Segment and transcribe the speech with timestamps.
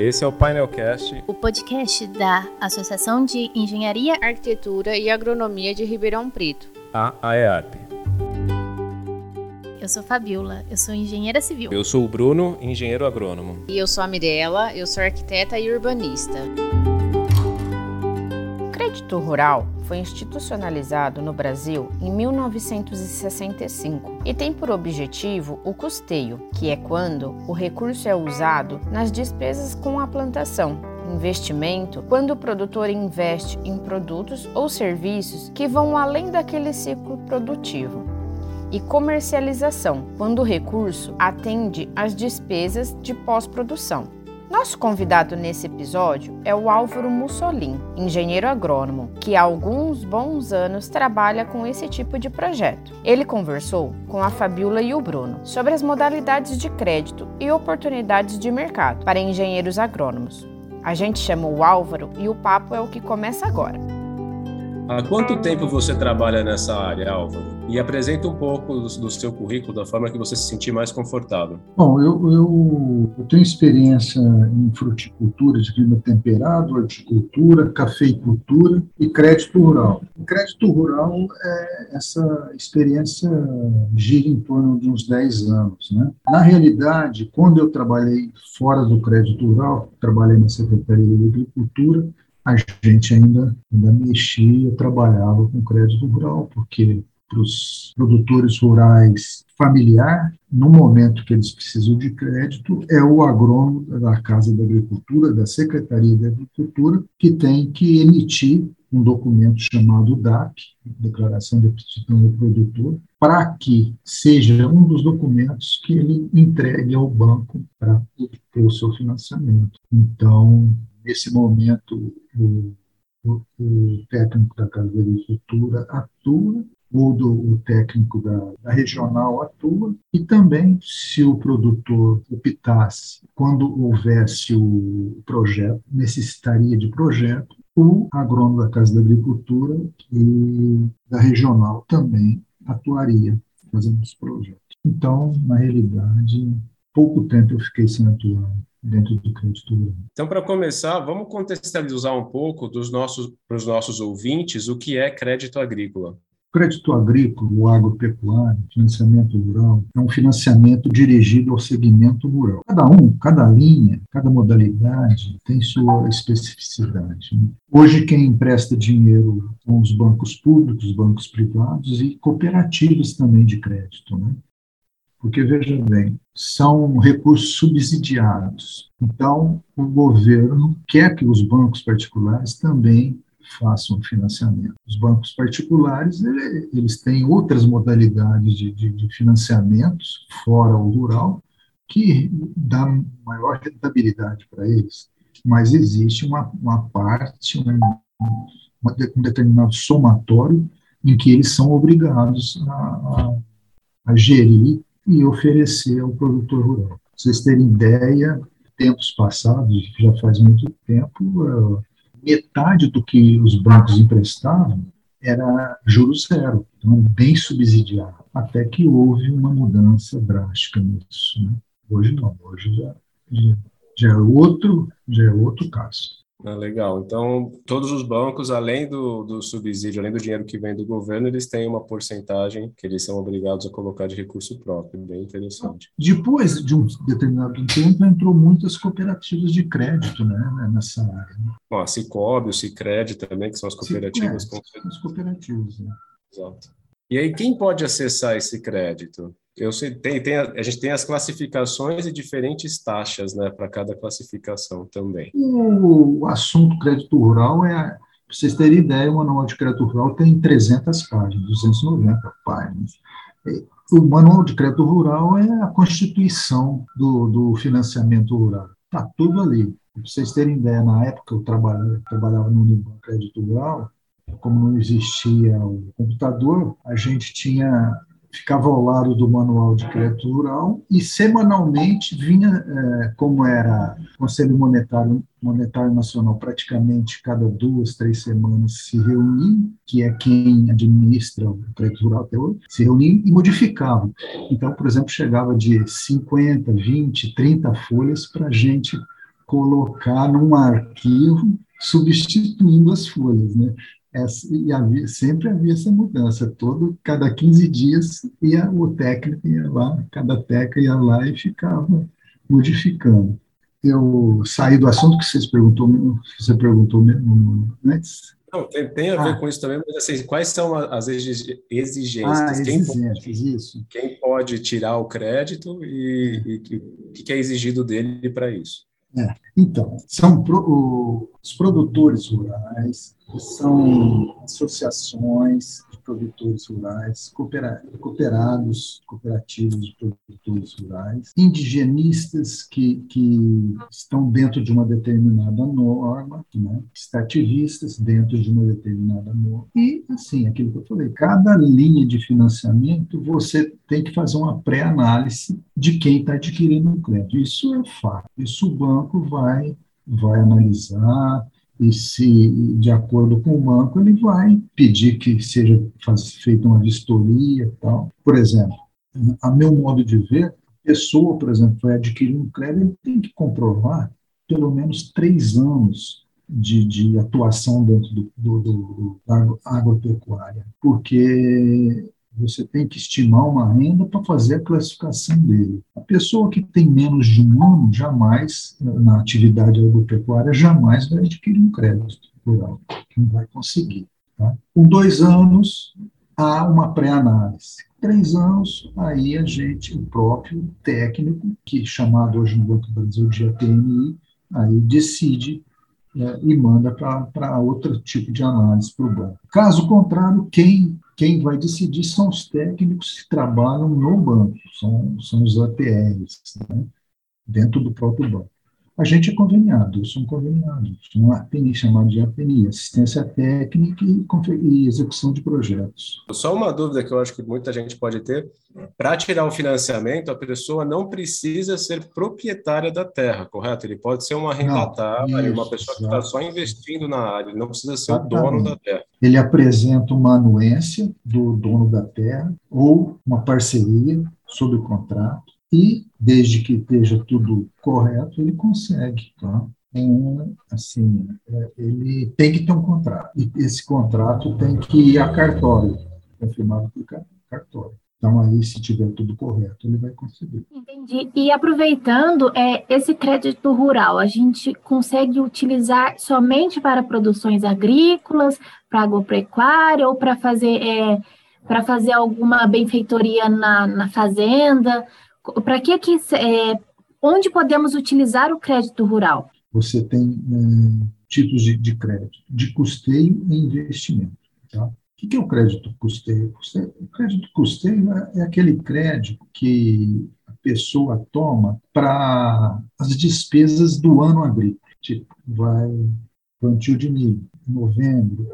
[0.00, 6.30] Esse é o Painelcast, o podcast da Associação de Engenharia, Arquitetura e Agronomia de Ribeirão
[6.30, 7.74] Preto, a AEARP.
[9.78, 11.70] Eu sou Fabiola, eu sou engenheira civil.
[11.70, 13.62] Eu sou o Bruno, engenheiro agrônomo.
[13.68, 16.38] E eu sou a Mirella, eu sou arquiteta e urbanista.
[19.00, 26.68] Crédito rural foi institucionalizado no Brasil em 1965 e tem por objetivo o custeio, que
[26.68, 30.78] é quando o recurso é usado nas despesas com a plantação,
[31.10, 38.04] investimento quando o produtor investe em produtos ou serviços que vão além daquele ciclo produtivo.
[38.70, 44.19] E comercialização, quando o recurso atende às despesas de pós-produção.
[44.50, 50.88] Nosso convidado nesse episódio é o Álvaro Mussolin, engenheiro agrônomo, que há alguns bons anos
[50.88, 52.92] trabalha com esse tipo de projeto.
[53.04, 58.40] Ele conversou com a Fabiola e o Bruno sobre as modalidades de crédito e oportunidades
[58.40, 60.44] de mercado para engenheiros agrônomos.
[60.82, 63.99] A gente chamou o Álvaro e o papo é o que começa agora.
[64.90, 67.60] Há quanto tempo você trabalha nessa área, Álvaro?
[67.70, 70.90] e apresenta um pouco do, do, seu currículo, da forma que você se sentir mais
[70.90, 71.60] confortável.
[71.76, 79.62] Bom, eu, eu, eu tenho experiência em fruticultura de clima temperado, horticultura, cafeicultura e crédito
[79.62, 80.02] rural.
[80.18, 83.30] O crédito rural, é, essa experiência
[83.96, 85.92] gira em torno de uns 10 anos.
[85.92, 86.10] Né?
[86.26, 92.08] Na realidade, quando eu trabalhei fora do crédito rural, trabalhei na Secretaria de Agricultura,
[92.44, 100.34] a gente ainda, ainda mexia, trabalhava com crédito rural, porque para os produtores rurais familiar,
[100.50, 105.46] no momento que eles precisam de crédito, é o agrônomo da Casa da Agricultura, da
[105.46, 112.36] Secretaria da Agricultura, que tem que emitir um documento chamado DAP, Declaração de Aptidão do
[112.36, 118.02] Produtor, para que seja um dos documentos que ele entregue ao banco para
[118.52, 119.78] ter o seu financiamento.
[119.92, 120.74] Então,
[121.04, 122.74] nesse momento, o,
[123.24, 129.42] o, o técnico da Casa da Agricultura atua ou do o técnico da, da, regional
[129.42, 138.08] atua, e também, se o produtor optasse, quando houvesse o projeto, necessitaria de projeto, o
[138.10, 139.80] agrônomo da Casa da Agricultura
[140.12, 144.60] e da regional também atuaria fazendo os projetos.
[144.84, 146.52] Então, na realidade,
[146.92, 148.50] pouco tempo eu fiquei sem atuar
[148.82, 149.94] dentro do crédito rural.
[150.12, 154.96] Então, para começar, vamos contextualizar um pouco dos nossos, para os nossos ouvintes o que
[154.96, 156.18] é crédito agrícola.
[156.52, 162.62] Crédito agrícola, o agropecuário, financiamento rural, é um financiamento dirigido ao segmento rural.
[162.66, 167.36] Cada um, cada linha, cada modalidade tem sua especificidade.
[167.36, 167.50] Né?
[167.70, 173.58] Hoje, quem empresta dinheiro são os bancos públicos, os bancos privados e cooperativas também de
[173.58, 174.18] crédito.
[174.18, 174.34] Né?
[175.20, 178.90] Porque, veja bem, são recursos subsidiados.
[179.00, 183.22] Então, o governo quer que os bancos particulares também
[183.58, 184.74] façam financiamento.
[184.86, 186.22] Os bancos particulares,
[186.72, 191.42] eles têm outras modalidades de, de, de financiamentos, fora o rural,
[191.86, 192.86] que dá
[193.24, 195.10] maior rentabilidade para eles.
[195.44, 198.00] Mas existe uma, uma parte, uma,
[198.82, 200.68] um determinado somatório
[201.04, 203.38] em que eles são obrigados a, a,
[204.06, 206.88] a gerir e oferecer ao produtor rural.
[206.88, 208.40] Pra vocês terem ideia,
[208.76, 211.82] tempos passados, já faz muito tempo,
[212.22, 214.84] metade do que os bancos emprestavam
[215.22, 221.44] era juros zero, então bem subsidiado, até que houve uma mudança drástica nisso.
[221.44, 221.52] Né?
[221.90, 222.94] Hoje não, hoje já,
[223.30, 223.56] já,
[223.98, 226.19] já, é outro, já é outro caso.
[226.44, 227.00] Ah, legal.
[227.00, 231.28] Então, todos os bancos, além do, do subsídio, além do dinheiro que vem do governo,
[231.28, 235.00] eles têm uma porcentagem que eles são obrigados a colocar de recurso próprio.
[235.00, 235.90] Bem interessante.
[235.98, 241.36] Depois de um determinado tempo, entrou muitas cooperativas de crédito né, nessa área.
[241.38, 241.52] Né?
[241.70, 244.44] Bom, a Cicobi, o Cicred também, que são as cooperativas.
[244.44, 245.90] Sim, é, as cooperativas, né?
[246.32, 246.68] Exato.
[247.10, 249.34] E aí, quem pode acessar esse crédito?
[249.60, 253.94] Eu sei, tem, tem, a gente tem as classificações e diferentes taxas né, para cada
[253.94, 255.30] classificação também.
[255.34, 257.98] O assunto crédito rural é, para
[258.30, 262.92] vocês terem ideia, o manual de crédito rural tem 300 páginas, 290 páginas.
[263.92, 268.70] O manual de crédito rural é a constituição do, do financiamento rural.
[268.84, 269.76] Está tudo ali.
[269.92, 273.90] Para vocês terem ideia, na época eu trabalhava, trabalhava no Unibanco Crédito Rural,
[274.40, 277.92] como não existia o computador, a gente tinha
[278.32, 284.56] ficava ao lado do manual de crédito rural e semanalmente vinha, é, como era Conselho
[284.56, 291.60] Monetário, Monetário Nacional, praticamente cada duas, três semanas se reunia, que é quem administra o
[291.74, 294.10] crédito rural até hoje, se reunia e modificava.
[294.50, 298.96] Então, por exemplo, chegava de 50, 20, 30 folhas para a gente
[299.46, 303.74] colocar num arquivo substituindo as folhas, né?
[304.12, 306.52] Essa, e havia, sempre havia essa mudança.
[306.58, 312.08] Todo, cada 15 dias ia, o técnico ia lá, cada técnico ia lá e ficava
[312.48, 313.38] modificando.
[313.82, 315.88] Eu saí do assunto que vocês perguntou,
[316.38, 317.04] você perguntou
[317.86, 318.36] antes.
[318.52, 319.36] Não, tem, tem a ver ah.
[319.36, 322.24] com isso também, mas assim, quais são as exigências?
[322.26, 326.60] Ah, quem, pode, quem pode tirar o crédito e
[327.08, 328.89] o que é exigido dele para isso?
[329.16, 329.34] É.
[329.56, 341.32] Então, são pro, os produtores rurais, são associações produtores rurais, cooperados, cooperativos de produtores rurais,
[341.36, 346.82] indigenistas que, que estão dentro de uma determinada norma, né?
[346.94, 349.66] extrativistas dentro de uma determinada norma.
[349.76, 354.60] E, assim, aquilo que eu falei, cada linha de financiamento você tem que fazer uma
[354.60, 357.36] pré-análise de quem está adquirindo o crédito.
[357.38, 358.28] Isso é fato.
[358.36, 359.76] Isso o banco vai,
[360.06, 361.46] vai analisar,
[361.80, 362.48] e se,
[362.78, 365.82] de acordo com o banco, ele vai pedir que seja
[366.42, 368.12] feita uma vistoria e tal.
[368.22, 368.76] Por exemplo,
[369.42, 370.52] a meu modo de ver, a
[370.84, 374.12] pessoa, por exemplo, vai adquirir um crédito, ele tem que comprovar
[374.46, 382.64] pelo menos três anos de, de atuação dentro do, do, do, do agropecuária, porque você
[382.64, 385.82] tem que estimar uma renda para fazer a classificação dele.
[385.96, 391.58] A pessoa que tem menos de um ano, jamais, na atividade agropecuária, jamais vai adquirir
[391.58, 392.80] um crédito rural,
[393.16, 394.06] não vai conseguir.
[394.38, 394.54] Tá?
[394.74, 395.94] Com dois anos,
[396.36, 397.84] há uma pré-análise.
[398.00, 402.92] Três anos, aí a gente, o próprio técnico, que é chamado hoje no Banco do
[402.92, 404.16] Brasil de APNI,
[404.54, 405.62] aí decide
[406.16, 409.38] é, e manda para outro tipo de análise para o banco.
[409.52, 415.42] Caso contrário, quem quem vai decidir são os técnicos que trabalham no banco, são, são
[415.42, 416.86] os APRs, né,
[417.46, 418.50] dentro do próprio banco.
[419.00, 423.24] A gente é conveniado, eu sou um conveniado, sou um APNI, chamado de APNI, Assistência
[423.24, 424.26] Técnica e,
[424.60, 426.22] e Execução de Projetos.
[426.30, 428.50] Só uma dúvida que eu acho que muita gente pode ter,
[428.98, 433.86] para tirar o financiamento, a pessoa não precisa ser proprietária da terra, correto?
[433.86, 437.68] Ele pode ser uma arrendatária, uma pessoa que está só investindo na área, ele não
[437.68, 438.34] precisa ser Exatamente.
[438.34, 439.02] o dono da terra.
[439.22, 446.62] Ele apresenta uma anuência do dono da terra ou uma parceria sob contrato e, desde
[446.62, 449.32] que esteja tudo correto, ele consegue.
[449.40, 449.66] Tá?
[450.70, 453.30] Assim, é, ele tem que ter um contrato.
[453.36, 455.96] E esse contrato tem que ir a cartório,
[456.38, 457.04] confirmado por
[457.48, 457.94] cartório.
[458.20, 460.66] Então, aí, se tiver tudo correto, ele vai conseguir.
[460.70, 461.30] Entendi.
[461.34, 469.00] E aproveitando, é, esse crédito rural, a gente consegue utilizar somente para produções agrícolas, para
[469.00, 471.18] agropecuária, ou para fazer, é,
[471.66, 475.06] para fazer alguma benfeitoria na, na fazenda?
[475.64, 476.78] Para que que é,
[477.22, 479.50] onde podemos utilizar o crédito rural?
[479.72, 484.36] Você tem é, tipos de, de, crédito, de custeio e investimento.
[484.70, 484.84] Tá?
[484.86, 486.52] O que é o crédito custeio?
[487.00, 494.22] O crédito custeio é, é aquele crédito que a pessoa toma para as despesas do
[494.22, 494.90] ano agrícola.
[495.00, 495.88] Tipo, vai
[496.60, 498.46] plantio de milho, novembro,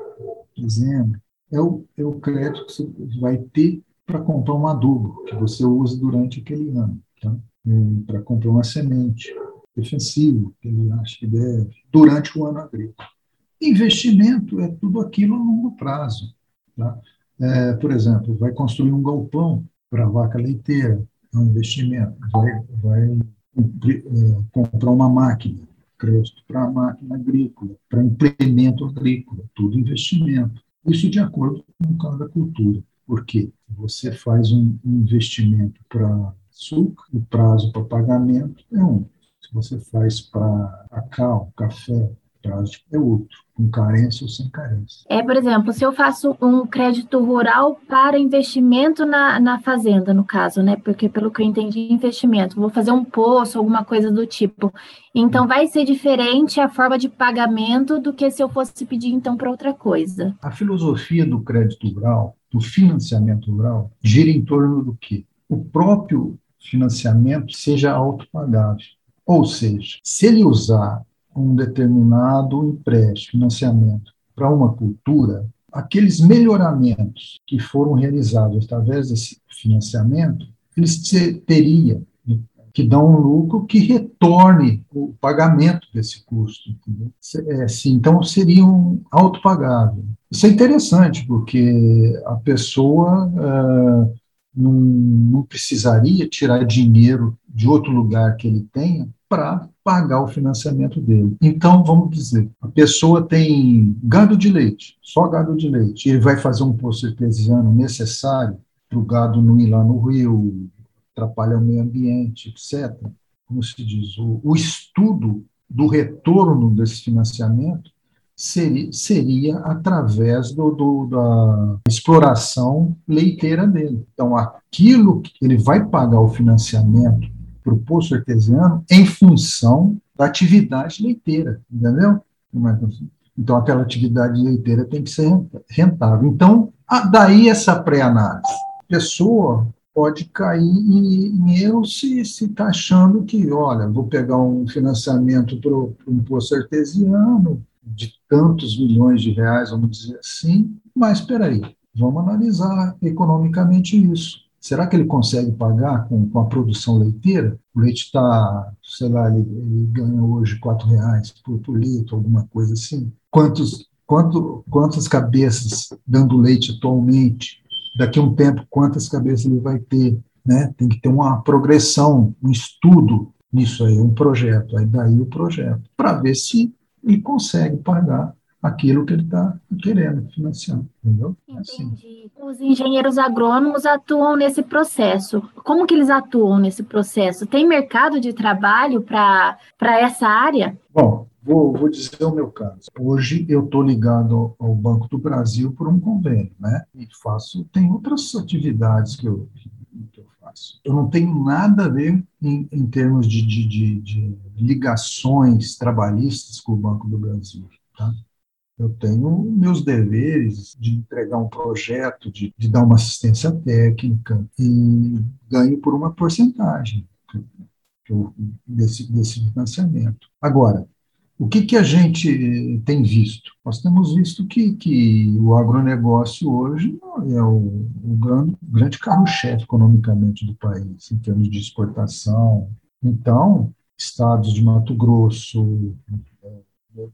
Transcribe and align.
dezembro. 0.57 1.21
É 1.51 1.61
o, 1.61 1.85
é 1.97 2.05
o 2.05 2.21
crédito 2.21 2.67
que 2.67 2.73
você 2.73 2.89
vai 3.21 3.39
ter 3.39 3.83
para 4.07 4.21
comprar 4.21 4.55
um 4.55 4.67
adubo 4.69 5.25
que 5.25 5.35
você 5.35 5.65
usa 5.65 5.99
durante 5.99 6.41
aquele 6.41 6.71
ano, 6.71 6.99
tá? 7.21 7.37
é, 7.67 8.05
para 8.07 8.23
comprar 8.23 8.51
uma 8.51 8.63
semente, 8.63 9.35
defensivo, 9.77 10.55
que 10.61 10.69
ele 10.69 10.91
acha 10.93 11.19
que 11.19 11.27
deve, 11.27 11.69
durante 11.93 12.39
o 12.39 12.47
ano 12.47 12.61
agrícola. 12.61 13.09
Investimento 13.61 14.61
é 14.61 14.69
tudo 14.69 15.01
aquilo 15.01 15.35
a 15.35 15.39
longo 15.39 15.73
prazo. 15.73 16.35
Tá? 16.77 16.99
É, 17.41 17.73
por 17.75 17.91
exemplo, 17.91 18.37
vai 18.37 18.53
construir 18.53 18.93
um 18.93 19.03
galpão 19.03 19.67
para 19.91 20.07
vaca 20.07 20.39
leiteira, 20.39 21.05
é 21.35 21.37
um 21.37 21.47
investimento. 21.47 22.17
Vai, 22.33 22.63
vai 22.83 23.11
é, 23.11 24.43
comprar 24.53 24.91
uma 24.91 25.09
máquina, 25.09 25.67
crédito 25.99 26.43
para 26.47 26.71
máquina 26.71 27.17
agrícola, 27.17 27.73
para 27.89 28.05
implemento 28.05 28.85
agrícola, 28.85 29.43
tudo 29.55 29.79
investimento. 29.79 30.63
Isso 30.87 31.11
de 31.11 31.19
acordo 31.19 31.65
com 31.83 31.99
cada 31.99 32.29
cultura 32.29 32.83
porque 33.07 33.53
você 33.69 34.13
faz 34.13 34.53
um 34.53 34.79
investimento 34.85 35.81
para 35.89 36.33
açúcar, 36.51 37.05
o 37.13 37.21
prazo 37.23 37.73
para 37.73 37.85
pagamento 37.85 38.65
é 38.73 38.83
um. 38.83 39.07
Se 39.41 39.53
você 39.53 39.79
faz 39.79 40.21
para 40.21 40.87
cacau, 40.91 41.53
café, 41.57 42.11
prazo 42.47 42.73
é 42.93 42.99
outro, 42.99 43.39
com 43.55 43.69
carência 43.71 44.25
ou 44.25 44.29
sem 44.29 44.49
carência. 44.49 45.05
É, 45.09 45.23
por 45.23 45.37
exemplo, 45.37 45.73
se 45.73 45.85
eu 45.85 45.93
faço 45.93 46.37
um 46.41 46.67
crédito 46.67 47.23
rural 47.23 47.79
para 47.89 48.19
investimento 48.19 49.05
na, 49.05 49.41
na 49.41 49.61
fazenda, 49.61 50.15
no 50.15 50.25
caso, 50.25 50.63
né? 50.63 50.77
Porque 50.77 51.09
pelo 51.09 51.31
que 51.31 51.43
eu 51.43 51.47
entendi, 51.47 51.93
investimento, 51.93 52.57
vou 52.57 52.71
fazer 52.71 52.93
um 52.93 53.05
poço, 53.05 53.59
alguma 53.59 53.85
coisa 53.85 54.11
do 54.11 54.27
tipo. 54.27 54.73
Então 55.15 55.47
vai 55.47 55.67
ser 55.67 55.85
diferente 55.85 56.61
a 56.61 56.69
forma 56.69 56.99
de 56.99 57.09
pagamento 57.09 58.01
do 58.01 58.13
que 58.13 58.31
se 58.31 58.43
eu 58.43 58.49
fosse 58.49 58.87
pedir 58.87 59.13
então 59.13 59.37
para 59.37 59.51
outra 59.51 59.73
coisa. 59.73 60.35
A 60.43 60.51
filosofia 60.51 61.27
do 61.27 61.41
crédito 61.41 61.89
rural 61.89 62.36
do 62.51 62.61
financiamento 62.61 63.51
rural 63.51 63.91
gira 64.03 64.31
em 64.31 64.45
torno 64.45 64.83
do 64.83 64.95
que 64.95 65.27
o 65.49 65.65
próprio 65.65 66.39
financiamento 66.59 67.57
seja 67.57 67.93
autopagável. 67.93 68.85
Ou 69.25 69.45
seja, 69.45 69.99
se 70.03 70.27
ele 70.27 70.45
usar 70.45 71.03
um 71.35 71.55
determinado 71.55 72.65
empréstimo, 72.65 73.33
financiamento 73.33 74.13
para 74.35 74.53
uma 74.53 74.73
cultura, 74.73 75.47
aqueles 75.73 76.21
melhoramentos 76.21 77.41
que 77.47 77.59
foram 77.59 77.93
realizados 77.93 78.65
através 78.65 79.11
desse 79.11 79.41
financiamento, 79.49 80.47
eles 80.77 81.01
teriam 81.47 82.03
que 82.77 82.83
dão 82.83 83.09
um 83.09 83.19
lucro 83.19 83.65
que 83.65 83.79
retorne 83.79 84.85
o 84.93 85.15
pagamento 85.19 85.89
desse 85.95 86.23
custo. 86.27 86.77
É, 87.49 87.67
então, 87.87 88.23
seriam 88.23 89.01
autopagáveis. 89.11 90.05
Isso 90.31 90.47
é 90.47 90.49
interessante, 90.49 91.27
porque 91.27 92.21
a 92.27 92.35
pessoa 92.35 93.27
uh, 93.27 94.15
não, 94.55 94.73
não, 94.73 95.43
precisaria 95.43 96.29
tirar 96.29 96.65
dinheiro 96.65 97.39
de 97.49 97.69
outro 97.69 97.93
lugar 97.93 98.37
que 98.37 98.49
ele 98.49 98.67
tenha 98.73 99.09
para 99.29 99.69
pagar 99.85 100.23
o 100.23 100.29
financiamento 100.29 101.01
dele. 101.01 101.37
Então, 101.41 101.85
vamos 101.85 102.11
dizer, 102.11 102.49
a 102.61 102.69
pessoa 102.69 103.23
tem 103.23 103.97
gado 104.03 104.37
de 104.37 104.51
leite, 104.51 104.97
só 105.03 105.29
gado 105.29 105.57
de 105.57 105.69
leite, 105.69 106.09
ele 106.09 106.21
vai 106.21 106.37
fazer 106.37 106.63
um 106.63 106.73
poço 106.73 107.07
artesiano 107.07 107.73
necessário 107.73 108.59
para 108.89 108.99
o 108.99 109.05
gado 109.05 109.43
não 109.43 109.59
ir 109.61 109.69
lá 109.69 109.83
no 109.83 110.01
rio, 110.01 110.69
atrapalhar 111.15 111.59
o 111.59 111.65
meio 111.65 111.83
ambiente, 111.83 112.49
etc. 112.49 112.97
Como 113.47 113.63
se 113.63 113.85
diz, 113.85 114.19
o, 114.19 114.41
o 114.43 114.55
estudo 114.57 115.45
do 115.69 115.87
retorno 115.87 116.71
desse 116.71 117.03
financiamento 117.03 117.91
seria, 118.37 118.93
seria 118.93 119.59
através 119.61 120.53
do, 120.53 120.71
do, 120.71 121.07
da 121.07 121.79
exploração 121.89 122.95
leiteira 123.09 123.67
dele. 123.67 124.07
Então, 124.13 124.37
aquilo 124.37 125.23
que 125.23 125.33
ele 125.41 125.57
vai 125.57 125.85
pagar 125.87 126.21
o 126.21 126.29
financiamento 126.29 127.29
para 127.65 127.73
o 127.73 127.79
poço 127.79 128.15
artesiano 128.15 128.85
em 128.91 129.07
função 129.07 129.97
da 130.15 130.27
atividade 130.27 131.03
leiteira, 131.03 131.61
entendeu? 131.73 132.21
Então, 133.37 133.57
aquela 133.57 133.83
atividade 133.83 134.41
leiteira 134.41 134.85
tem 134.85 135.03
que 135.03 135.11
ser 135.11 135.31
rentável. 135.69 136.29
Então, 136.29 136.73
daí 137.11 137.49
essa 137.49 137.81
pré-análise. 137.81 138.47
Pessoa 138.89 139.67
pode 139.93 140.27
cair 140.27 140.61
em 140.63 141.59
erro 141.59 141.85
se 141.85 142.21
está 142.21 142.67
achando 142.67 143.25
que, 143.25 143.51
olha, 143.51 143.89
vou 143.89 144.07
pegar 144.07 144.37
um 144.37 144.69
financiamento 144.69 145.59
para 145.59 146.13
um 146.13 146.19
poço 146.19 146.55
artesiano, 146.55 147.63
de 147.83 148.13
tantos 148.29 148.79
milhões 148.79 149.23
de 149.23 149.31
reais, 149.31 149.71
vamos 149.71 149.91
dizer 149.91 150.19
assim, 150.19 150.77
mas 150.95 151.21
espera 151.21 151.47
aí, 151.47 151.61
vamos 151.95 152.23
analisar 152.23 152.97
economicamente 153.03 153.97
isso. 153.97 154.47
Será 154.67 154.87
que 154.87 154.97
ele 154.97 155.05
consegue 155.05 155.53
pagar 155.53 156.09
com, 156.09 156.29
com 156.29 156.41
a 156.41 156.47
produção 156.47 156.99
leiteira? 156.99 157.57
O 157.73 157.79
leite 157.79 158.07
está, 158.07 158.73
sei 158.83 159.09
lá, 159.09 159.31
ele, 159.31 159.47
ele, 159.49 159.87
ganha 159.93 160.21
hoje 160.21 160.59
quatro 160.59 160.89
reais 160.89 161.33
por, 161.45 161.61
por 161.61 161.79
litro, 161.79 162.17
alguma 162.17 162.49
coisa 162.49 162.73
assim. 162.73 163.13
Quantos, 163.31 163.89
quanto, 164.05 164.65
quantas 164.69 165.07
cabeças 165.07 165.91
dando 166.05 166.37
leite 166.37 166.73
atualmente? 166.73 167.63
Daqui 167.97 168.19
a 168.19 168.23
um 168.23 168.35
tempo, 168.35 168.67
quantas 168.69 169.09
cabeças 169.09 169.47
ele 169.47 169.61
vai 169.61 169.79
ter? 169.79 170.19
Né? 170.45 170.75
Tem 170.77 170.89
que 170.89 171.01
ter 171.01 171.11
uma 171.11 171.41
progressão, 171.43 172.35
um 172.43 172.51
estudo 172.51 173.33
nisso 173.53 173.85
aí, 173.85 174.01
um 174.01 174.13
projeto. 174.13 174.77
Aí 174.77 174.87
daí 174.87 175.21
o 175.21 175.27
projeto, 175.27 175.83
para 175.97 176.15
ver 176.15 176.35
se 176.35 176.75
e 177.07 177.19
consegue 177.19 177.77
pagar 177.79 178.35
aquilo 178.63 179.07
que 179.07 179.13
ele 179.13 179.23
está 179.23 179.57
querendo 179.81 180.29
financiar, 180.33 180.81
entendeu? 181.03 181.37
É 181.49 181.59
assim. 181.59 181.85
Entendi. 181.85 182.31
Os 182.43 182.61
engenheiros 182.61 183.17
agrônomos 183.17 183.87
atuam 183.87 184.37
nesse 184.37 184.63
processo. 184.63 185.43
Como 185.63 185.87
que 185.87 185.95
eles 185.95 186.11
atuam 186.11 186.59
nesse 186.59 186.83
processo? 186.83 187.47
Tem 187.47 187.67
mercado 187.67 188.19
de 188.19 188.33
trabalho 188.33 189.01
para 189.03 189.57
essa 189.81 190.27
área? 190.27 190.77
Bom, 190.93 191.29
vou, 191.43 191.73
vou 191.73 191.89
dizer 191.89 192.25
o 192.25 192.35
meu 192.35 192.49
caso. 192.49 192.91
Hoje 192.99 193.47
eu 193.49 193.65
estou 193.65 193.83
ligado 193.83 194.55
ao 194.59 194.75
Banco 194.75 195.09
do 195.09 195.19
Brasil 195.19 195.73
por 195.73 195.87
um 195.87 196.01
convênio, 196.01 196.53
né? 196.59 196.85
E 196.95 197.07
faço, 197.23 197.65
tem 197.73 197.91
outras 197.91 198.35
atividades 198.35 199.15
que 199.15 199.27
eu, 199.27 199.49
que 199.55 199.69
eu 199.69 199.76
Eu 200.85 200.95
não 200.95 201.09
tenho 201.09 201.45
nada 201.45 201.85
a 201.85 201.89
ver 201.89 202.25
em, 202.41 202.69
em 202.71 202.87
termos 202.87 203.27
de, 203.27 203.43
de, 203.43 203.69
de, 203.69 204.01
de, 204.01 204.39
ligações 204.57 205.77
trabalhistas 205.77 206.61
com 206.61 206.73
o 206.73 206.77
Banco 206.77 207.09
do 207.09 207.19
Brasil. 207.19 207.69
Tá? 207.97 208.13
Eu 208.79 208.91
tenho 208.91 209.43
meus 209.43 209.85
deveres 209.85 210.77
de 210.79 210.95
entregar 210.95 211.39
um 211.39 211.49
projeto, 211.49 212.31
de, 212.31 212.55
de 212.57 212.69
dar 212.69 212.85
uma 212.85 212.97
assistência 212.97 213.51
técnica 213.51 214.47
e 214.59 215.23
ganho 215.49 215.79
por 215.79 215.95
uma 215.95 216.13
porcentagem 216.13 217.07
desse, 218.67 219.11
desse 219.11 219.41
financiamento. 219.49 220.29
Agora, 220.41 220.87
o 221.39 221.49
que, 221.49 221.63
que 221.63 221.77
a 221.77 221.83
gente 221.83 222.81
tem 222.85 223.03
visto? 223.03 223.53
Nós 223.65 223.81
temos 223.83 224.15
visto 224.15 224.47
que, 224.47 224.73
que 224.75 225.37
o 225.39 225.55
agronegócio 225.55 226.51
hoje 226.51 226.99
é 227.31 227.43
o, 227.43 227.87
o 228.05 228.17
grande, 228.19 228.57
grande 228.63 228.99
carro-chefe 228.99 229.65
economicamente 229.65 230.47
do 230.47 230.55
país, 230.55 231.11
em 231.13 231.19
termos 231.19 231.51
de 231.51 231.59
exportação. 231.59 232.71
Então, 233.03 233.75
estados 233.99 234.53
de 234.55 234.65
Mato 234.65 234.95
Grosso, 234.95 235.95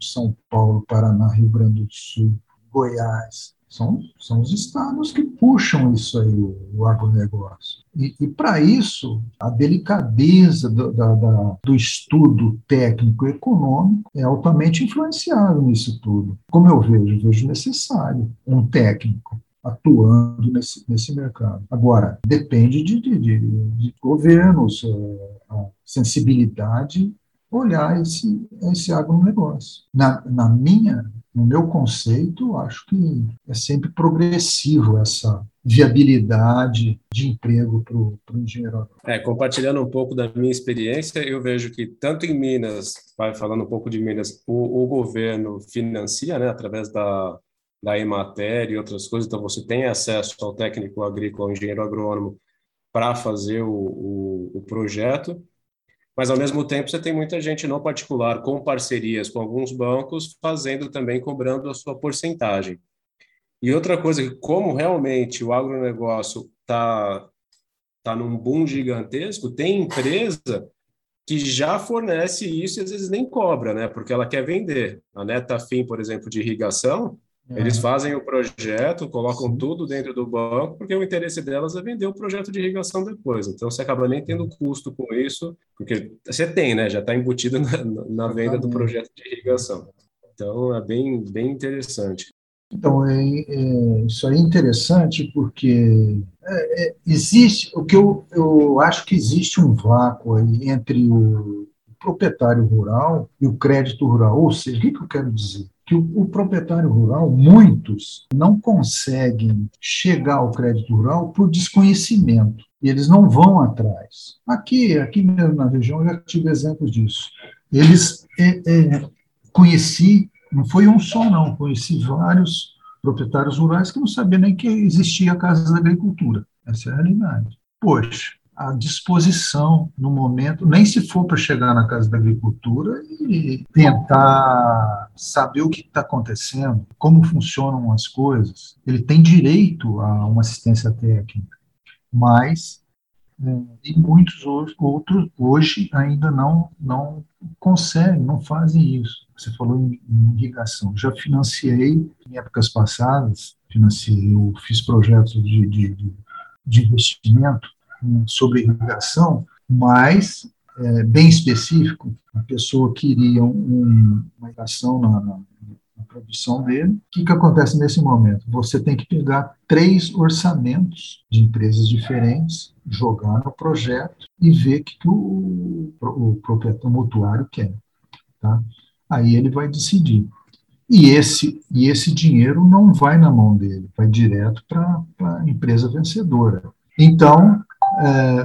São 0.01 0.37
Paulo, 0.49 0.85
Paraná, 0.87 1.33
Rio 1.35 1.49
Grande 1.49 1.83
do 1.83 1.93
Sul, 1.93 2.33
Goiás, 2.71 3.55
são, 3.73 4.03
são 4.19 4.43
os 4.43 4.53
estados 4.53 5.13
que 5.13 5.23
puxam 5.23 5.95
isso 5.95 6.21
aí, 6.21 6.35
o, 6.35 6.55
o 6.75 6.87
agronegócio. 6.87 7.81
E, 7.97 8.15
e 8.21 8.29
para 8.29 8.61
isso, 8.61 9.23
a 9.41 9.49
delicadeza 9.49 10.69
do, 10.69 10.93
da, 10.93 11.15
da, 11.15 11.57
do 11.65 11.75
estudo 11.75 12.61
técnico 12.69 13.27
econômico 13.27 14.11
é 14.15 14.23
altamente 14.23 14.85
influenciável 14.85 15.63
nisso 15.63 15.99
tudo. 16.03 16.39
Como 16.51 16.69
eu 16.69 16.81
vejo, 16.81 17.27
vejo 17.27 17.49
necessário 17.49 18.31
um 18.47 18.67
técnico 18.67 19.41
atuando 19.65 20.53
nesse, 20.53 20.85
nesse 20.87 21.15
mercado. 21.15 21.65
Agora, 21.71 22.19
depende 22.27 22.83
de, 22.83 23.01
de, 23.01 23.19
de, 23.19 23.39
de 23.39 23.95
governos, 24.03 24.85
eh, 24.85 25.39
a 25.49 25.67
sensibilidade 25.85 27.15
olhar 27.53 28.01
esse, 28.01 28.49
esse 28.63 28.93
agronegócio. 28.93 29.85
Na, 29.93 30.23
na 30.27 30.49
minha 30.49 31.05
no 31.35 31.47
meu 31.47 31.67
conceito, 31.67 32.57
acho 32.59 32.85
que 32.87 33.27
é 33.49 33.55
sempre 33.55 33.91
progressivo 33.91 34.99
essa 34.99 35.45
viabilidade 35.65 37.01
de 37.13 37.29
emprego 37.29 37.83
para 37.83 37.97
o 37.97 38.39
engenheiro 38.39 38.89
É, 39.07 39.19
compartilhando 39.19 39.81
um 39.81 39.89
pouco 39.89 40.15
da 40.15 40.31
minha 40.35 40.51
experiência, 40.51 41.21
eu 41.21 41.41
vejo 41.41 41.73
que 41.73 41.87
tanto 41.87 42.27
em 42.27 42.39
Minas, 42.39 42.95
vai 43.17 43.35
falando 43.35 43.63
um 43.63 43.69
pouco 43.69 43.89
de 43.89 43.99
Minas, 43.99 44.43
o, 44.47 44.83
o 44.83 44.87
governo 44.87 45.59
financia, 45.61 46.39
né, 46.39 46.49
através 46.49 46.93
da, 46.93 47.39
da 47.83 47.99
Emater 47.99 48.71
e 48.71 48.77
outras 48.77 49.09
coisas, 49.09 49.27
então 49.27 49.41
você 49.41 49.65
tem 49.67 49.87
acesso 49.87 50.37
ao 50.43 50.55
técnico 50.55 51.03
agrícola, 51.03 51.49
ao 51.49 51.53
engenheiro 51.53 51.83
agrônomo, 51.83 52.37
para 52.93 53.15
fazer 53.15 53.63
o, 53.63 53.73
o, 53.73 54.51
o 54.55 54.63
projeto, 54.63 55.43
mas 56.17 56.31
ao 56.31 56.37
mesmo 56.37 56.67
tempo 56.67 56.91
você 56.91 56.99
tem 56.99 57.13
muita 57.13 57.41
gente 57.41 57.67
no 57.67 57.81
particular 57.81 58.43
com 58.43 58.63
parcerias 58.63 59.29
com 59.29 59.41
alguns 59.41 59.73
bancos 59.73 60.37
fazendo 60.41 60.91
também 60.91 61.21
cobrando 61.21 61.71
a 61.71 61.75
sua 61.75 61.99
porcentagem. 61.99 62.79
E 63.63 63.73
outra 63.73 63.97
coisa 63.97 64.23
que 64.23 64.35
como 64.37 64.75
realmente 64.75 65.45
o 65.45 65.53
agronegócio 65.53 66.51
está 66.61 67.29
tá 68.03 68.17
num 68.17 68.37
boom 68.37 68.67
gigantesco, 68.67 69.51
tem 69.51 69.83
empresa 69.83 70.69
que 71.27 71.39
já 71.39 71.79
fornece 71.79 72.47
isso 72.47 72.81
e 72.81 72.83
às 72.83 72.91
vezes 72.91 73.09
nem 73.09 73.25
cobra, 73.25 73.73
né? 73.73 73.87
Porque 73.87 74.13
ela 74.13 74.27
quer 74.27 74.45
vender. 74.45 75.01
A 75.15 75.25
Netafim, 75.25 75.87
por 75.87 76.01
exemplo, 76.01 76.29
de 76.29 76.41
irrigação, 76.41 77.19
eles 77.51 77.79
fazem 77.79 78.15
o 78.15 78.25
projeto, 78.25 79.09
colocam 79.09 79.55
tudo 79.57 79.87
dentro 79.87 80.15
do 80.15 80.27
banco, 80.27 80.77
porque 80.79 80.95
o 80.95 81.03
interesse 81.03 81.43
delas 81.43 81.77
é 81.77 81.83
vender 81.83 82.07
o 82.07 82.15
projeto 82.15 82.51
de 82.51 82.61
irrigação 82.61 83.05
depois. 83.05 83.47
Então, 83.47 83.71
você 83.71 83.83
acaba 83.83 84.09
nem 84.09 84.25
tendo 84.25 84.49
custo 84.49 84.93
com 84.93 85.13
isso, 85.13 85.57
porque 85.77 86.13
você 86.27 86.47
tem, 86.47 86.75
né? 86.75 86.89
Já 86.89 87.01
está 87.01 87.15
embutido 87.15 87.59
na, 87.61 87.85
na 88.09 88.29
venda 88.29 88.59
do 88.59 88.71
projeto 88.71 89.11
de 89.15 89.29
irrigação. 89.29 89.89
Então, 90.35 90.75
é 90.75 90.81
bem, 90.81 91.23
bem 91.25 91.51
interessante. 91.51 92.33
Então, 92.73 93.07
é, 93.07 93.23
é, 93.23 94.07
isso 94.07 94.27
é 94.27 94.35
interessante 94.35 95.31
porque 95.35 96.23
é, 96.43 96.87
é, 96.87 96.95
existe, 97.07 97.71
o 97.75 97.85
que 97.85 97.95
eu, 97.95 98.25
eu 98.33 98.81
acho 98.81 99.05
que 99.05 99.15
existe 99.15 99.61
um 99.61 99.75
vácuo 99.75 100.37
aí 100.37 100.71
entre 100.71 101.07
o 101.11 101.69
proprietário 102.01 102.65
rural 102.65 103.29
e 103.39 103.47
o 103.47 103.57
crédito 103.57 104.07
rural. 104.07 104.41
Ou 104.41 104.51
seja, 104.51 104.79
o 104.79 104.81
que, 104.81 104.91
que 104.91 105.03
eu 105.03 105.09
quero 105.09 105.31
dizer? 105.31 105.67
Que 105.93 105.95
o, 105.95 106.23
o, 106.23 106.27
proprietário 106.27 106.89
rural, 106.89 107.31
muitos, 107.31 108.27
não 108.35 108.59
conseguem 108.59 109.69
chegar 109.79 110.37
ao 110.37 110.51
crédito 110.51 110.95
rural 110.95 111.31
por 111.33 111.51
desconhecimento. 111.51 112.65
Eles 112.83 113.09
não 113.09 113.29
vão 113.29 113.61
atrás. 113.61 114.37
Aqui, 114.49 114.99
aqui 114.99 115.23
mesmo 115.23 115.55
na 115.55 115.69
região, 115.69 116.01
eu 116.01 116.07
já 116.07 116.17
tive 116.21 116.51
exemplos 116.51 116.91
disso. 116.91 117.29
Eles 117.71 118.27
é, 118.41 118.63
é, 118.67 119.11
conheci, 119.53 120.31
não 120.51 120.65
foi 120.65 120.89
um 120.89 120.99
só, 120.99 121.29
não, 121.29 121.55
conheci 121.57 121.99
vários 121.99 122.73
proprietários 123.03 123.59
rurais 123.59 123.91
que 123.91 124.01
não 124.01 124.07
sabiam 124.07 124.41
nem 124.41 124.57
que 124.57 124.67
existia 124.67 125.33
a 125.33 125.37
Casa 125.37 125.73
da 125.73 125.79
Agricultura. 125.79 126.47
Essa 126.67 126.89
é 126.89 126.93
a 126.93 126.97
realidade. 126.97 127.59
Poxa, 127.81 128.33
à 128.57 128.73
disposição 128.73 129.91
no 129.97 130.11
momento, 130.11 130.67
nem 130.67 130.85
se 130.85 131.07
for 131.09 131.25
para 131.25 131.37
chegar 131.37 131.75
na 131.75 131.87
Casa 131.87 132.11
da 132.11 132.19
Agricultura 132.19 133.03
e 133.21 133.65
tentar 133.73 135.11
saber 135.17 135.63
o 135.63 135.71
que 135.71 135.81
está 135.81 136.01
acontecendo, 136.01 136.87
como 136.99 137.25
funcionam 137.25 137.93
as 137.93 138.07
coisas. 138.07 138.77
Ele 138.87 139.03
tem 139.03 139.23
direito 139.23 140.01
a 140.01 140.27
uma 140.27 140.43
assistência 140.43 140.91
técnica, 140.91 141.57
mas 142.13 142.83
é, 143.43 143.61
e 143.85 143.99
muitos 143.99 144.45
outros 144.45 144.77
hoje 145.37 145.91
ainda 145.93 146.31
não 146.31 146.71
não 146.79 147.25
conseguem, 147.59 148.21
não 148.21 148.41
fazem 148.41 148.97
isso. 148.97 149.27
Você 149.37 149.51
falou 149.57 149.81
em, 149.81 150.01
em 150.09 150.35
irrigação. 150.37 150.97
Já 150.97 151.11
financiei 151.13 152.09
em 152.29 152.39
épocas 152.39 152.69
passadas, 152.69 153.57
financiei, 153.69 154.35
eu 154.35 154.53
fiz 154.67 154.81
projetos 154.83 155.33
de, 155.33 155.67
de, 155.67 156.15
de 156.67 156.87
investimento 156.87 157.69
sobre 158.27 158.63
irrigação, 158.63 159.47
mas 159.69 160.47
é, 160.79 161.05
bem 161.05 161.29
específico, 161.29 162.15
a 162.35 162.41
pessoa 162.41 162.93
queria 162.95 163.43
um, 163.43 164.25
uma 164.39 164.53
ação 164.59 164.99
na, 164.99 165.09
na, 165.09 165.21
na, 165.21 166.05
produção 166.09 166.63
dele. 166.63 166.93
O 166.93 167.01
que, 167.11 167.25
que 167.25 167.33
acontece 167.33 167.79
nesse 167.79 168.01
momento? 168.03 168.45
Você 168.49 168.79
tem 168.81 168.97
que 168.97 169.07
pegar 169.07 169.55
três 169.67 170.15
orçamentos 170.15 171.25
de 171.31 171.43
empresas 171.43 171.89
diferentes, 171.89 172.75
jogar 172.87 173.43
no 173.45 173.53
projeto 173.53 174.27
e 174.41 174.51
ver 174.51 174.81
o 174.81 174.85
que, 174.85 174.99
que 174.99 175.09
o, 175.09 175.93
o 176.01 176.41
proprietário 176.43 176.91
mutuário 176.91 177.49
quer. 177.51 177.73
Tá? 178.41 178.63
Aí 179.09 179.37
ele 179.37 179.51
vai 179.51 179.69
decidir. 179.69 180.29
E 180.89 181.11
esse, 181.11 181.63
e 181.71 181.89
esse 181.89 182.13
dinheiro 182.13 182.63
não 182.67 182.93
vai 182.93 183.17
na 183.17 183.31
mão 183.31 183.57
dele, 183.57 183.89
vai 183.97 184.07
direto 184.07 184.63
para 184.69 185.03
a 185.21 185.49
empresa 185.49 185.89
vencedora. 185.89 186.63
Então, 186.99 187.65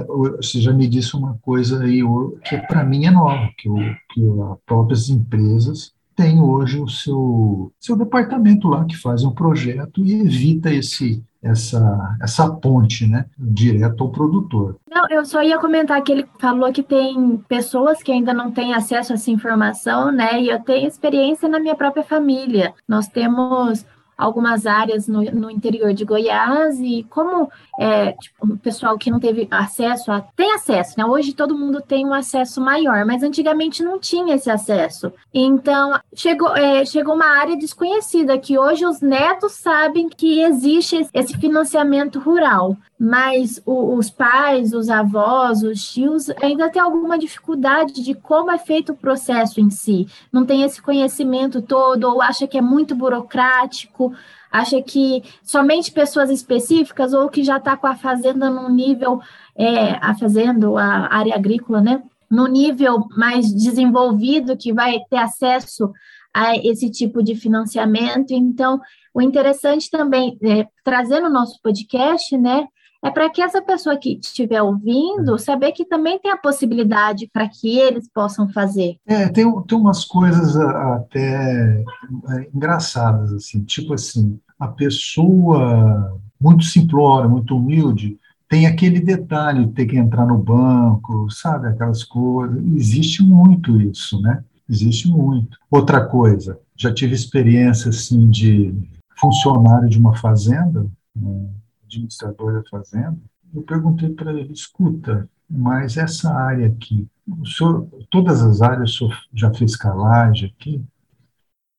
você 0.06 0.60
já 0.60 0.72
me 0.72 0.86
disse 0.86 1.16
uma 1.16 1.38
coisa 1.42 1.82
aí 1.82 2.00
que 2.44 2.58
para 2.66 2.84
mim 2.84 3.06
é 3.06 3.10
nova, 3.10 3.48
que, 3.56 3.68
que 4.12 4.22
as 4.52 4.58
próprias 4.66 5.08
empresas 5.08 5.92
têm 6.14 6.40
hoje 6.40 6.80
o 6.80 6.88
seu, 6.88 7.72
seu 7.78 7.96
departamento 7.96 8.68
lá 8.68 8.84
que 8.84 8.96
faz 8.96 9.22
um 9.22 9.30
projeto 9.30 10.04
e 10.04 10.20
evita 10.20 10.72
esse 10.72 11.22
essa, 11.42 12.16
essa 12.20 12.50
ponte, 12.50 13.06
né, 13.06 13.26
direto 13.38 14.02
ao 14.02 14.10
produtor. 14.10 14.76
Não, 14.90 15.08
eu 15.08 15.24
só 15.24 15.42
ia 15.42 15.58
comentar 15.58 16.02
que 16.02 16.12
ele 16.12 16.26
falou 16.38 16.72
que 16.72 16.82
tem 16.82 17.36
pessoas 17.48 18.02
que 18.02 18.10
ainda 18.10 18.34
não 18.34 18.50
têm 18.50 18.74
acesso 18.74 19.12
a 19.12 19.14
essa 19.14 19.30
informação, 19.30 20.10
né, 20.10 20.40
e 20.40 20.48
eu 20.48 20.60
tenho 20.60 20.88
experiência 20.88 21.48
na 21.48 21.60
minha 21.60 21.76
própria 21.76 22.02
família. 22.02 22.74
Nós 22.88 23.06
temos 23.06 23.86
algumas 24.18 24.66
áreas 24.66 25.06
no, 25.06 25.22
no 25.22 25.48
interior 25.48 25.94
de 25.94 26.04
Goiás 26.04 26.80
e 26.80 27.06
como 27.08 27.48
é, 27.78 28.12
tipo, 28.12 28.44
o 28.44 28.58
pessoal 28.58 28.98
que 28.98 29.12
não 29.12 29.20
teve 29.20 29.46
acesso 29.48 30.10
a, 30.10 30.20
tem 30.20 30.52
acesso, 30.52 30.94
né? 30.98 31.06
Hoje 31.06 31.32
todo 31.32 31.56
mundo 31.56 31.80
tem 31.80 32.04
um 32.04 32.12
acesso 32.12 32.60
maior, 32.60 33.06
mas 33.06 33.22
antigamente 33.22 33.84
não 33.84 34.00
tinha 34.00 34.34
esse 34.34 34.50
acesso. 34.50 35.12
Então 35.32 35.98
chegou, 36.12 36.56
é, 36.56 36.84
chegou 36.84 37.14
uma 37.14 37.38
área 37.38 37.56
desconhecida 37.56 38.36
que 38.36 38.58
hoje 38.58 38.84
os 38.84 39.00
netos 39.00 39.52
sabem 39.52 40.08
que 40.08 40.40
existe 40.40 41.08
esse 41.14 41.36
financiamento 41.36 42.18
rural, 42.18 42.76
mas 42.98 43.62
o, 43.64 43.94
os 43.94 44.10
pais, 44.10 44.72
os 44.72 44.88
avós, 44.88 45.62
os 45.62 45.88
tios 45.88 46.28
ainda 46.42 46.68
têm 46.68 46.82
alguma 46.82 47.16
dificuldade 47.16 48.02
de 48.02 48.14
como 48.14 48.50
é 48.50 48.58
feito 48.58 48.90
o 48.92 48.96
processo 48.96 49.60
em 49.60 49.70
si. 49.70 50.08
Não 50.32 50.44
tem 50.44 50.64
esse 50.64 50.82
conhecimento 50.82 51.62
todo 51.62 52.04
ou 52.04 52.20
acha 52.20 52.48
que 52.48 52.58
é 52.58 52.62
muito 52.62 52.96
burocrático 52.96 54.07
acha 54.50 54.80
que 54.82 55.22
somente 55.42 55.92
pessoas 55.92 56.30
específicas 56.30 57.12
ou 57.12 57.28
que 57.28 57.42
já 57.42 57.58
está 57.58 57.76
com 57.76 57.86
a 57.86 57.96
fazenda 57.96 58.50
num 58.50 58.70
nível, 58.70 59.20
é, 59.56 59.92
a 60.00 60.14
fazenda, 60.14 60.68
a 60.78 61.14
área 61.14 61.34
agrícola, 61.34 61.80
né? 61.80 62.02
No 62.30 62.46
nível 62.46 63.06
mais 63.16 63.52
desenvolvido, 63.52 64.56
que 64.56 64.72
vai 64.72 64.98
ter 65.10 65.16
acesso 65.18 65.92
a 66.32 66.56
esse 66.56 66.90
tipo 66.90 67.22
de 67.22 67.34
financiamento. 67.34 68.32
Então, 68.32 68.80
o 69.14 69.20
interessante 69.20 69.90
também, 69.90 70.38
é, 70.42 70.66
trazer 70.84 71.20
no 71.20 71.30
nosso 71.30 71.60
podcast, 71.62 72.36
né, 72.36 72.66
é 73.04 73.10
para 73.10 73.30
que 73.30 73.40
essa 73.40 73.62
pessoa 73.62 73.96
que 73.96 74.18
estiver 74.20 74.60
ouvindo 74.60 75.38
saber 75.38 75.72
que 75.72 75.84
também 75.84 76.18
tem 76.18 76.30
a 76.30 76.36
possibilidade 76.36 77.28
para 77.32 77.48
que 77.48 77.78
eles 77.78 78.08
possam 78.12 78.48
fazer. 78.48 78.96
É, 79.06 79.28
tem, 79.28 79.50
tem 79.62 79.78
umas 79.78 80.04
coisas 80.04 80.56
até 80.56 81.82
é, 82.30 82.48
engraçadas, 82.52 83.32
assim, 83.32 83.62
tipo 83.62 83.94
assim, 83.94 84.38
a 84.58 84.66
pessoa 84.66 86.18
muito 86.40 86.64
simplória, 86.64 87.28
muito 87.28 87.56
humilde, 87.56 88.18
tem 88.48 88.66
aquele 88.66 89.00
detalhe 89.00 89.66
de 89.66 89.72
ter 89.72 89.86
que 89.86 89.98
entrar 89.98 90.26
no 90.26 90.38
banco, 90.38 91.30
sabe, 91.30 91.68
aquelas 91.68 92.02
coisas. 92.02 92.64
Existe 92.74 93.22
muito 93.22 93.78
isso, 93.80 94.20
né? 94.22 94.42
Existe 94.68 95.06
muito. 95.08 95.58
Outra 95.70 96.04
coisa, 96.06 96.58
já 96.74 96.92
tive 96.92 97.14
experiência, 97.14 97.90
assim, 97.90 98.28
de 98.30 98.74
funcionário 99.20 99.88
de 99.88 99.98
uma 99.98 100.16
fazenda, 100.16 100.86
né? 101.14 101.48
Administrador 101.88 102.54
da 102.54 102.68
fazenda, 102.68 103.18
eu 103.54 103.62
perguntei 103.62 104.10
para 104.10 104.32
ele, 104.32 104.52
escuta, 104.52 105.28
mas 105.48 105.96
essa 105.96 106.32
área 106.32 106.66
aqui, 106.66 107.08
senhor, 107.44 107.88
todas 108.10 108.42
as 108.42 108.60
áreas 108.60 108.90
o 108.90 108.98
senhor 108.98 109.18
já 109.34 109.52
fez 109.52 109.74
calagem 109.74 110.54
aqui? 110.54 110.84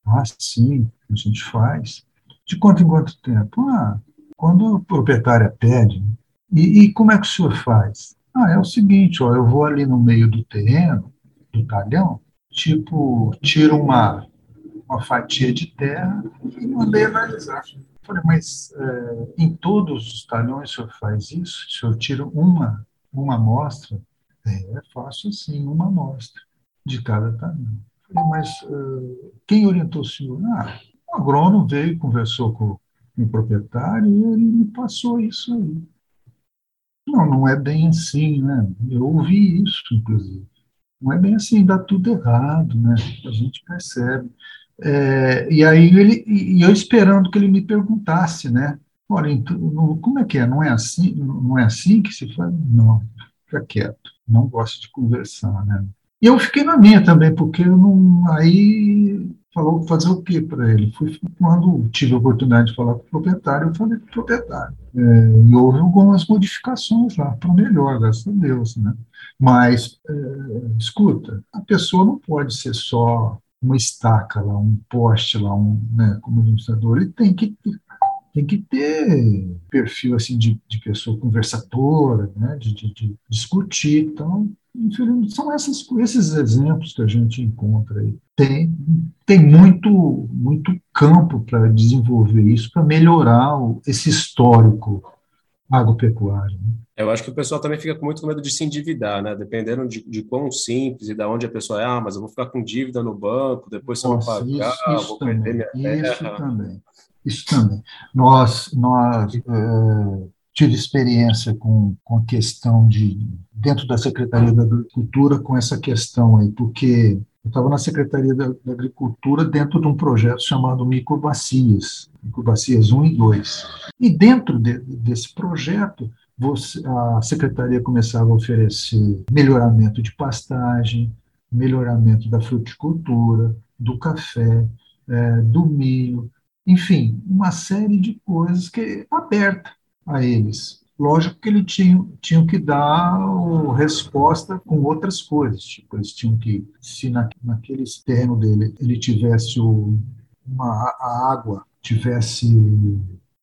Ah, 0.05 0.23
sim, 0.37 0.89
a 1.09 1.15
gente 1.15 1.43
faz. 1.43 2.05
De 2.45 2.57
quanto 2.57 2.81
em 2.81 2.87
quanto 2.87 3.21
tempo? 3.21 3.61
Ah, 3.69 3.99
quando 4.35 4.77
a 4.77 4.79
proprietária 4.79 5.55
pede. 5.59 6.03
E, 6.51 6.83
e 6.83 6.93
como 6.93 7.11
é 7.11 7.17
que 7.17 7.27
o 7.27 7.29
senhor 7.29 7.55
faz? 7.55 8.15
Ah, 8.33 8.51
é 8.51 8.57
o 8.57 8.63
seguinte, 8.63 9.21
ó, 9.21 9.35
eu 9.35 9.45
vou 9.45 9.65
ali 9.65 9.85
no 9.85 9.99
meio 9.99 10.29
do 10.29 10.43
terreno, 10.43 11.13
do 11.53 11.65
talhão, 11.65 12.19
tipo, 12.49 13.31
tiro 13.41 13.77
uma, 13.77 14.25
uma 14.87 15.01
fatia 15.01 15.53
de 15.53 15.67
terra 15.67 16.23
e 16.59 16.65
mandei 16.65 17.05
analisar. 17.05 17.61
Falei, 18.09 18.23
mas 18.25 18.73
é, 18.75 19.33
em 19.37 19.55
todos 19.55 20.11
os 20.11 20.25
talhões 20.25 20.71
o 20.71 20.73
senhor 20.73 20.91
faz 20.99 21.29
isso? 21.29 21.63
O 21.67 21.71
senhor 21.71 21.95
tira 21.95 22.25
uma, 22.25 22.83
uma 23.13 23.35
amostra? 23.35 24.01
É, 24.47 24.77
é 24.77 24.81
fácil 24.91 25.29
assim, 25.29 25.63
uma 25.67 25.85
amostra 25.85 26.41
de 26.83 27.03
cada 27.03 27.31
talhão. 27.33 27.77
Falei, 28.11 28.29
mas 28.31 28.49
uh, 28.63 29.31
quem 29.45 29.67
orientou 29.67 30.01
o 30.01 30.05
senhor? 30.05 30.41
Ah, 30.55 30.79
o 31.07 31.17
agrônomo 31.17 31.67
veio, 31.67 31.99
conversou 31.99 32.51
com 32.51 32.79
o 33.15 33.29
proprietário 33.29 34.07
e 34.07 34.23
ele 34.23 34.43
me 34.43 34.65
passou 34.65 35.19
isso 35.19 35.53
aí. 35.53 35.83
Não, 37.07 37.29
não 37.29 37.47
é 37.47 37.55
bem 37.55 37.89
assim, 37.89 38.41
né? 38.41 38.67
Eu 38.89 39.05
ouvi 39.05 39.61
isso, 39.61 39.83
inclusive. 39.93 40.47
Não 40.99 41.13
é 41.13 41.19
bem 41.19 41.35
assim, 41.35 41.63
dá 41.63 41.77
tudo 41.77 42.09
errado, 42.09 42.75
né? 42.75 42.95
A 43.27 43.31
gente 43.31 43.63
percebe. 43.65 44.31
É, 44.81 45.51
e 45.51 45.63
aí 45.63 45.97
ele, 45.97 46.23
e 46.25 46.61
eu 46.61 46.71
esperando 46.71 47.29
que 47.29 47.37
ele 47.37 47.47
me 47.47 47.61
perguntasse, 47.61 48.49
né? 48.49 48.79
Olha, 49.07 49.29
então, 49.29 49.97
como 50.01 50.19
é 50.19 50.25
que 50.25 50.37
é? 50.37 50.45
Não 50.45 50.63
é 50.63 50.69
assim? 50.69 51.15
Não 51.15 51.57
é 51.57 51.63
assim 51.63 52.01
que 52.01 52.11
se 52.13 52.33
faz? 52.35 52.53
Não, 52.69 53.01
fica 53.45 53.65
quieto. 53.65 54.11
Não 54.27 54.47
gosto 54.47 54.81
de 54.81 54.91
conversar, 54.91 55.65
né? 55.65 55.85
E 56.21 56.27
eu 56.27 56.37
fiquei 56.37 56.63
na 56.63 56.77
minha 56.77 57.03
também, 57.03 57.33
porque 57.33 57.63
eu 57.63 57.77
não. 57.77 58.31
Aí 58.33 59.29
falou 59.53 59.85
fazer 59.87 60.09
o 60.09 60.21
quê 60.21 60.41
para 60.41 60.71
ele? 60.71 60.91
Fui, 60.91 61.19
quando 61.37 61.89
tive 61.89 62.13
a 62.13 62.17
oportunidade 62.17 62.69
de 62.69 62.75
falar 62.75 62.93
com 62.93 62.99
o 62.99 63.09
proprietário, 63.09 63.69
eu 63.69 63.75
falei 63.75 63.97
com 63.97 64.05
o 64.05 64.11
proprietário. 64.11 64.75
É, 64.95 65.49
e 65.49 65.55
houve 65.55 65.79
algumas 65.79 66.27
modificações 66.27 67.15
lá, 67.17 67.31
para 67.31 67.53
melhor, 67.53 67.99
graças 67.99 68.27
a 68.27 68.31
Deus. 68.31 68.75
Né? 68.77 68.93
Mas, 69.39 69.99
é, 70.07 70.13
escuta, 70.77 71.43
a 71.51 71.61
pessoa 71.61 72.05
não 72.05 72.19
pode 72.19 72.55
ser 72.55 72.73
só 72.75 73.39
uma 73.61 73.75
estaca 73.75 74.41
lá, 74.41 74.57
um 74.57 74.77
poste 74.89 75.37
lá, 75.37 75.53
um, 75.53 75.81
né, 75.93 76.17
como 76.21 76.41
administrador, 76.41 76.97
ele 76.97 77.11
tem 77.11 77.33
que 77.33 77.55
tem 78.33 78.45
que 78.45 78.57
ter 78.57 79.57
perfil 79.69 80.15
assim 80.15 80.37
de, 80.37 80.59
de 80.67 80.79
pessoa 80.79 81.17
conversadora, 81.17 82.31
né, 82.35 82.57
de, 82.57 82.73
de, 82.73 82.93
de 82.93 83.15
discutir. 83.27 84.05
Então, 84.05 84.49
são 85.29 85.51
essas, 85.51 85.85
esses 85.99 86.33
exemplos 86.33 86.93
que 86.93 87.01
a 87.01 87.07
gente 87.07 87.41
encontra 87.41 87.99
aí. 87.99 88.15
Tem, 88.35 88.73
tem 89.25 89.43
muito, 89.43 89.89
muito 90.31 90.79
campo 90.93 91.39
para 91.41 91.71
desenvolver 91.71 92.43
isso, 92.43 92.71
para 92.71 92.83
melhorar 92.83 93.57
o, 93.57 93.81
esse 93.85 94.09
histórico 94.09 95.03
agropecuário. 95.69 96.57
Né? 96.57 96.73
Eu 96.97 97.09
acho 97.09 97.23
que 97.23 97.29
o 97.29 97.33
pessoal 97.33 97.61
também 97.61 97.79
fica 97.79 97.95
com 97.95 98.05
muito 98.05 98.25
medo 98.25 98.41
de 98.41 98.51
se 98.51 98.63
endividar, 98.63 99.21
né? 99.21 99.35
Dependendo 99.35 99.87
de, 99.87 100.03
de 100.03 100.21
quão 100.23 100.51
simples 100.51 101.07
e 101.09 101.15
da 101.15 101.29
onde 101.29 101.45
a 101.45 101.49
pessoa 101.49 101.81
é, 101.81 101.85
ah, 101.85 102.01
mas 102.01 102.15
eu 102.15 102.21
vou 102.21 102.29
ficar 102.29 102.47
com 102.47 102.63
dívida 102.63 103.01
no 103.01 103.15
banco, 103.15 103.69
depois 103.69 103.99
se 103.99 104.05
eu 104.05 104.11
não 104.11 104.19
pagar, 104.19 104.45
isso, 104.45 104.91
isso 104.95 105.07
vou 105.07 105.17
também, 105.17 105.41
perder 105.41 105.69
minha 105.73 106.01
terra. 106.01 106.11
Isso 106.11 106.37
também, 106.37 106.83
isso 107.25 107.45
também. 107.45 107.83
Nós, 108.13 108.73
nós 108.73 109.35
é, 109.35 110.27
tive 110.53 110.73
experiência 110.73 111.55
com, 111.55 111.95
com 112.03 112.17
a 112.17 112.25
questão 112.25 112.85
de, 112.87 113.17
dentro 113.53 113.87
da 113.87 113.97
Secretaria 113.97 114.51
da 114.51 114.63
Agricultura, 114.63 115.39
com 115.39 115.55
essa 115.55 115.79
questão 115.79 116.37
aí, 116.37 116.49
porque 116.51 117.17
eu 117.43 117.49
estava 117.49 117.69
na 117.69 117.77
Secretaria 117.77 118.33
da, 118.33 118.47
da, 118.63 118.71
Agricultura 118.73 119.45
dentro 119.45 119.79
de 119.79 119.87
um 119.87 119.95
projeto 119.95 120.41
chamado 120.41 120.85
Microbacias, 120.85 122.09
Microbacias 122.21 122.91
1 122.91 123.05
e 123.05 123.17
2. 123.17 123.67
E 123.99 124.09
dentro 124.09 124.59
de, 124.59 124.77
desse 124.79 125.33
projeto, 125.33 126.11
você, 126.37 126.81
a 126.85 127.21
secretaria 127.21 127.81
começava 127.81 128.29
a 128.29 128.35
oferecer 128.35 129.23
melhoramento 129.31 130.01
de 130.01 130.13
pastagem, 130.15 131.11
melhoramento 131.51 132.29
da 132.29 132.39
fruticultura, 132.39 133.55
do 133.77 133.97
café, 133.97 134.67
é, 135.07 135.41
do 135.41 135.65
milho, 135.65 136.29
enfim, 136.67 137.21
uma 137.25 137.51
série 137.51 137.99
de 137.99 138.21
coisas 138.25 138.69
que 138.69 139.07
aberta 139.09 139.71
a 140.05 140.23
eles. 140.23 140.83
Lógico 140.99 141.39
que 141.39 141.47
eles 141.47 141.65
tinham, 141.65 142.11
tinham 142.19 142.45
que 142.45 142.59
dar 142.59 143.17
o, 143.25 143.71
resposta 143.71 144.59
com 144.59 144.83
outras 144.83 145.21
coisas, 145.21 145.63
tipo, 145.63 145.95
eles 145.95 146.11
tinham 146.11 146.37
que, 146.37 146.67
se 146.81 147.09
na, 147.09 147.29
naquele 147.41 147.85
terreno 148.05 148.35
dele 148.35 148.75
ele 148.81 148.99
tivesse 148.99 149.61
o, 149.61 149.97
uma, 150.45 150.65
a 150.99 151.31
água 151.31 151.63
tivesse 151.81 152.45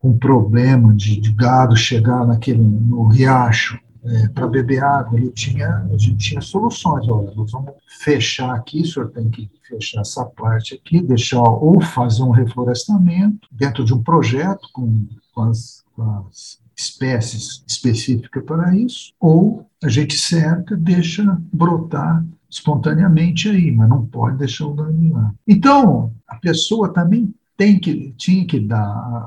um 0.03 0.19
problema 0.19 0.95
de, 0.95 1.19
de 1.19 1.33
gado 1.33 1.75
chegar 1.75 2.27
naquele, 2.27 2.63
no 2.63 3.09
riacho, 3.09 3.81
é, 4.05 4.29
para 4.29 4.47
beber 4.47 4.85
água, 4.85 5.19
ele 5.19 5.33
tinha, 5.33 5.69
a 5.93 5.97
gente 5.97 6.19
tinha 6.19 6.41
soluções. 6.41 7.09
Olha, 7.09 7.33
nós 7.35 7.51
vamos 7.51 7.73
fechar 8.05 8.55
aqui, 8.55 8.83
o 8.83 8.87
senhor 8.87 9.11
tem 9.11 9.29
que 9.31 9.51
fechar 9.67 10.03
essa 10.03 10.25
parte 10.25 10.75
aqui, 10.75 11.01
deixar 11.01 11.41
ou 11.41 11.81
fazer 11.81 12.23
um 12.23 12.31
reflorestamento 12.31 13.49
dentro 13.51 13.85
de 13.85 13.95
um 13.95 14.03
projeto 14.03 14.69
com, 14.73 15.07
com, 15.35 15.43
as, 15.45 15.83
com 15.95 16.03
as 16.29 16.61
espécies 16.77 17.65
específicas 17.67 18.45
para 18.45 18.77
isso, 18.77 19.13
ou 19.19 19.67
a 19.83 19.89
gente 19.89 20.17
cerca, 20.17 20.77
deixa 20.77 21.41
brotar 21.53 22.25
espontaneamente 22.49 23.49
aí, 23.49 23.73
mas 23.73 23.89
não 23.89 24.07
pode 24.07 24.39
deixar 24.39 24.67
o 24.67 24.75
dano 24.75 25.15
lá. 25.15 25.35
Então, 25.47 26.13
a 26.29 26.37
pessoa 26.37 26.93
também 26.93 27.35
tem 27.57 27.79
que, 27.79 28.13
tinha 28.17 28.47
que 28.47 28.61
dar 28.61 28.85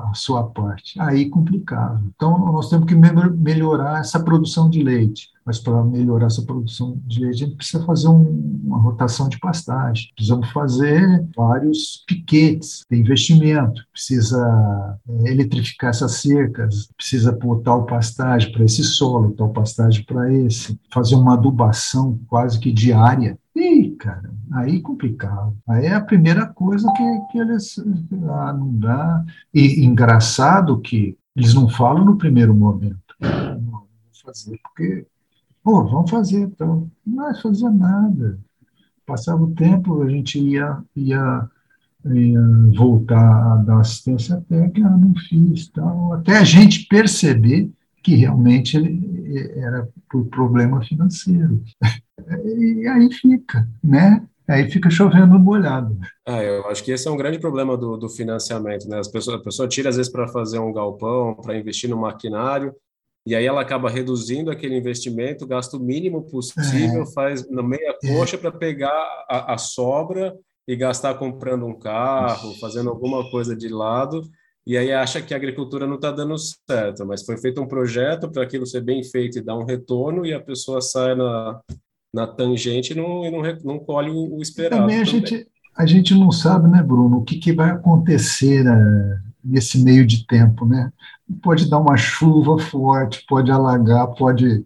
a 0.09 0.11
sua 0.13 0.43
parte. 0.43 0.99
Aí 1.01 1.29
complicava. 1.29 2.01
Então, 2.15 2.37
nós 2.51 2.69
temos 2.69 2.85
que 2.85 2.95
melhorar 2.95 3.99
essa 3.99 4.19
produção 4.19 4.69
de 4.69 4.83
leite. 4.83 5.29
Mas 5.45 5.57
para 5.57 5.83
melhorar 5.83 6.27
essa 6.27 6.43
produção 6.43 7.01
de 7.07 7.21
leite, 7.21 7.43
a 7.43 7.47
gente 7.47 7.57
precisa 7.57 7.83
fazer 7.83 8.07
um, 8.07 8.61
uma 8.65 8.77
rotação 8.77 9.27
de 9.27 9.39
pastagem. 9.39 10.09
Precisamos 10.15 10.47
fazer 10.51 11.27
vários 11.35 12.03
piquetes 12.05 12.85
de 12.87 12.97
investimento. 12.97 13.81
Precisa 13.91 14.99
é, 15.09 15.31
eletrificar 15.31 15.89
essas 15.89 16.21
cercas, 16.21 16.87
precisa 16.95 17.33
pôr 17.33 17.61
tal 17.61 17.87
pastagem 17.87 18.51
para 18.51 18.63
esse 18.63 18.83
solo, 18.83 19.31
tal 19.31 19.49
pastagem 19.49 20.03
para 20.05 20.31
esse. 20.31 20.79
Fazer 20.93 21.15
uma 21.15 21.33
adubação 21.33 22.19
quase 22.27 22.59
que 22.59 22.71
diária 22.71 23.35
Ih, 23.59 23.95
cara, 23.97 24.31
aí 24.53 24.81
complicado. 24.81 25.57
Aí 25.67 25.85
é 25.85 25.93
a 25.93 26.01
primeira 26.01 26.45
coisa 26.47 26.89
que, 26.93 27.31
que 27.31 27.39
eles. 27.39 27.77
Ah, 28.29 28.53
não 28.53 28.73
dá. 28.73 29.25
E 29.53 29.83
engraçado 29.83 30.79
que 30.79 31.17
eles 31.35 31.53
não 31.53 31.67
falam 31.67 32.05
no 32.05 32.17
primeiro 32.17 32.55
momento. 32.55 33.15
Não, 33.19 33.69
vou 33.69 33.87
fazer, 34.23 34.57
porque. 34.63 35.05
Pô, 35.61 35.83
vamos 35.83 36.09
fazer, 36.09 36.43
então. 36.43 36.89
Não 37.05 37.35
fazer 37.35 37.69
nada. 37.69 38.39
Passava 39.05 39.43
o 39.43 39.53
tempo, 39.53 40.03
a 40.03 40.09
gente 40.09 40.39
ia, 40.39 40.81
ia, 40.95 41.49
ia 42.05 42.41
voltar 42.77 43.53
a 43.53 43.55
dar 43.57 43.79
assistência 43.81 44.41
técnica, 44.47 44.87
ah, 44.87 44.97
não 44.97 45.13
fiz, 45.15 45.67
tal. 45.67 46.13
Até 46.13 46.37
a 46.37 46.43
gente 46.45 46.87
perceber 46.87 47.69
que 48.03 48.15
realmente 48.15 48.77
ele 48.77 49.51
era 49.55 49.87
por 50.09 50.25
problema 50.25 50.83
financeiro. 50.83 51.63
E 52.45 52.85
aí 52.85 53.11
fica, 53.11 53.67
né? 53.83 54.23
Aí 54.47 54.69
fica 54.69 54.89
chovendo 54.89 55.39
molhado. 55.39 55.97
Ah, 56.27 56.43
eu 56.43 56.67
acho 56.67 56.83
que 56.83 56.91
esse 56.91 57.07
é 57.07 57.11
um 57.11 57.17
grande 57.17 57.39
problema 57.39 57.77
do, 57.77 57.97
do 57.97 58.09
financiamento, 58.09 58.87
né? 58.87 58.99
As 58.99 59.07
pessoas, 59.07 59.39
a 59.39 59.43
pessoa 59.43 59.67
tira 59.67 59.89
às 59.89 59.95
vezes 59.95 60.11
para 60.11 60.27
fazer 60.27 60.59
um 60.59 60.73
galpão, 60.73 61.33
para 61.35 61.57
investir 61.57 61.89
no 61.89 61.97
maquinário, 61.97 62.75
e 63.25 63.35
aí 63.35 63.45
ela 63.45 63.61
acaba 63.61 63.89
reduzindo 63.89 64.49
aquele 64.49 64.75
investimento, 64.75 65.45
gasto 65.45 65.75
o 65.75 65.79
mínimo 65.79 66.23
possível, 66.23 67.03
é. 67.03 67.13
faz 67.13 67.47
na 67.49 67.61
meia 67.61 67.95
coxa 68.01 68.35
é. 68.35 68.39
para 68.39 68.51
pegar 68.51 69.25
a, 69.29 69.53
a, 69.53 69.57
sobra 69.57 70.35
e 70.67 70.75
gastar 70.75 71.13
comprando 71.15 71.65
um 71.65 71.77
carro, 71.77 72.55
fazendo 72.59 72.89
alguma 72.89 73.29
coisa 73.29 73.55
de 73.55 73.67
lado, 73.67 74.23
e 74.69 74.77
aí 74.77 74.93
acha 74.93 75.19
que 75.19 75.33
a 75.33 75.37
agricultura 75.37 75.87
não 75.87 75.95
está 75.95 76.11
dando 76.11 76.35
certo, 76.37 77.03
mas 77.03 77.25
foi 77.25 77.35
feito 77.39 77.59
um 77.59 77.67
projeto 77.67 78.29
para 78.29 78.43
aquilo 78.43 78.67
ser 78.67 78.81
bem 78.81 79.03
feito 79.03 79.39
e 79.39 79.41
dar 79.41 79.57
um 79.57 79.65
retorno, 79.65 80.27
e 80.27 80.31
a 80.31 80.39
pessoa 80.39 80.79
sai 80.79 81.15
na, 81.15 81.59
na 82.13 82.27
tangente 82.27 82.93
e 82.93 82.95
não, 82.95 83.25
e 83.25 83.31
não, 83.31 83.41
não 83.63 83.79
colhe 83.79 84.11
o, 84.11 84.35
o 84.37 84.41
esperado. 84.43 84.83
Também 84.83 85.01
a, 85.01 85.05
também. 85.05 85.25
Gente, 85.25 85.47
a 85.75 85.85
gente 85.87 86.13
não 86.13 86.31
sabe, 86.31 86.69
né, 86.69 86.83
Bruno, 86.83 87.17
o 87.17 87.23
que, 87.23 87.39
que 87.39 87.51
vai 87.51 87.71
acontecer 87.71 88.63
né, 88.63 89.19
nesse 89.43 89.83
meio 89.83 90.05
de 90.05 90.27
tempo, 90.27 90.67
né? 90.67 90.93
Pode 91.41 91.67
dar 91.67 91.79
uma 91.79 91.97
chuva 91.97 92.59
forte, 92.59 93.25
pode 93.27 93.49
alagar, 93.49 94.05
pode, 94.09 94.63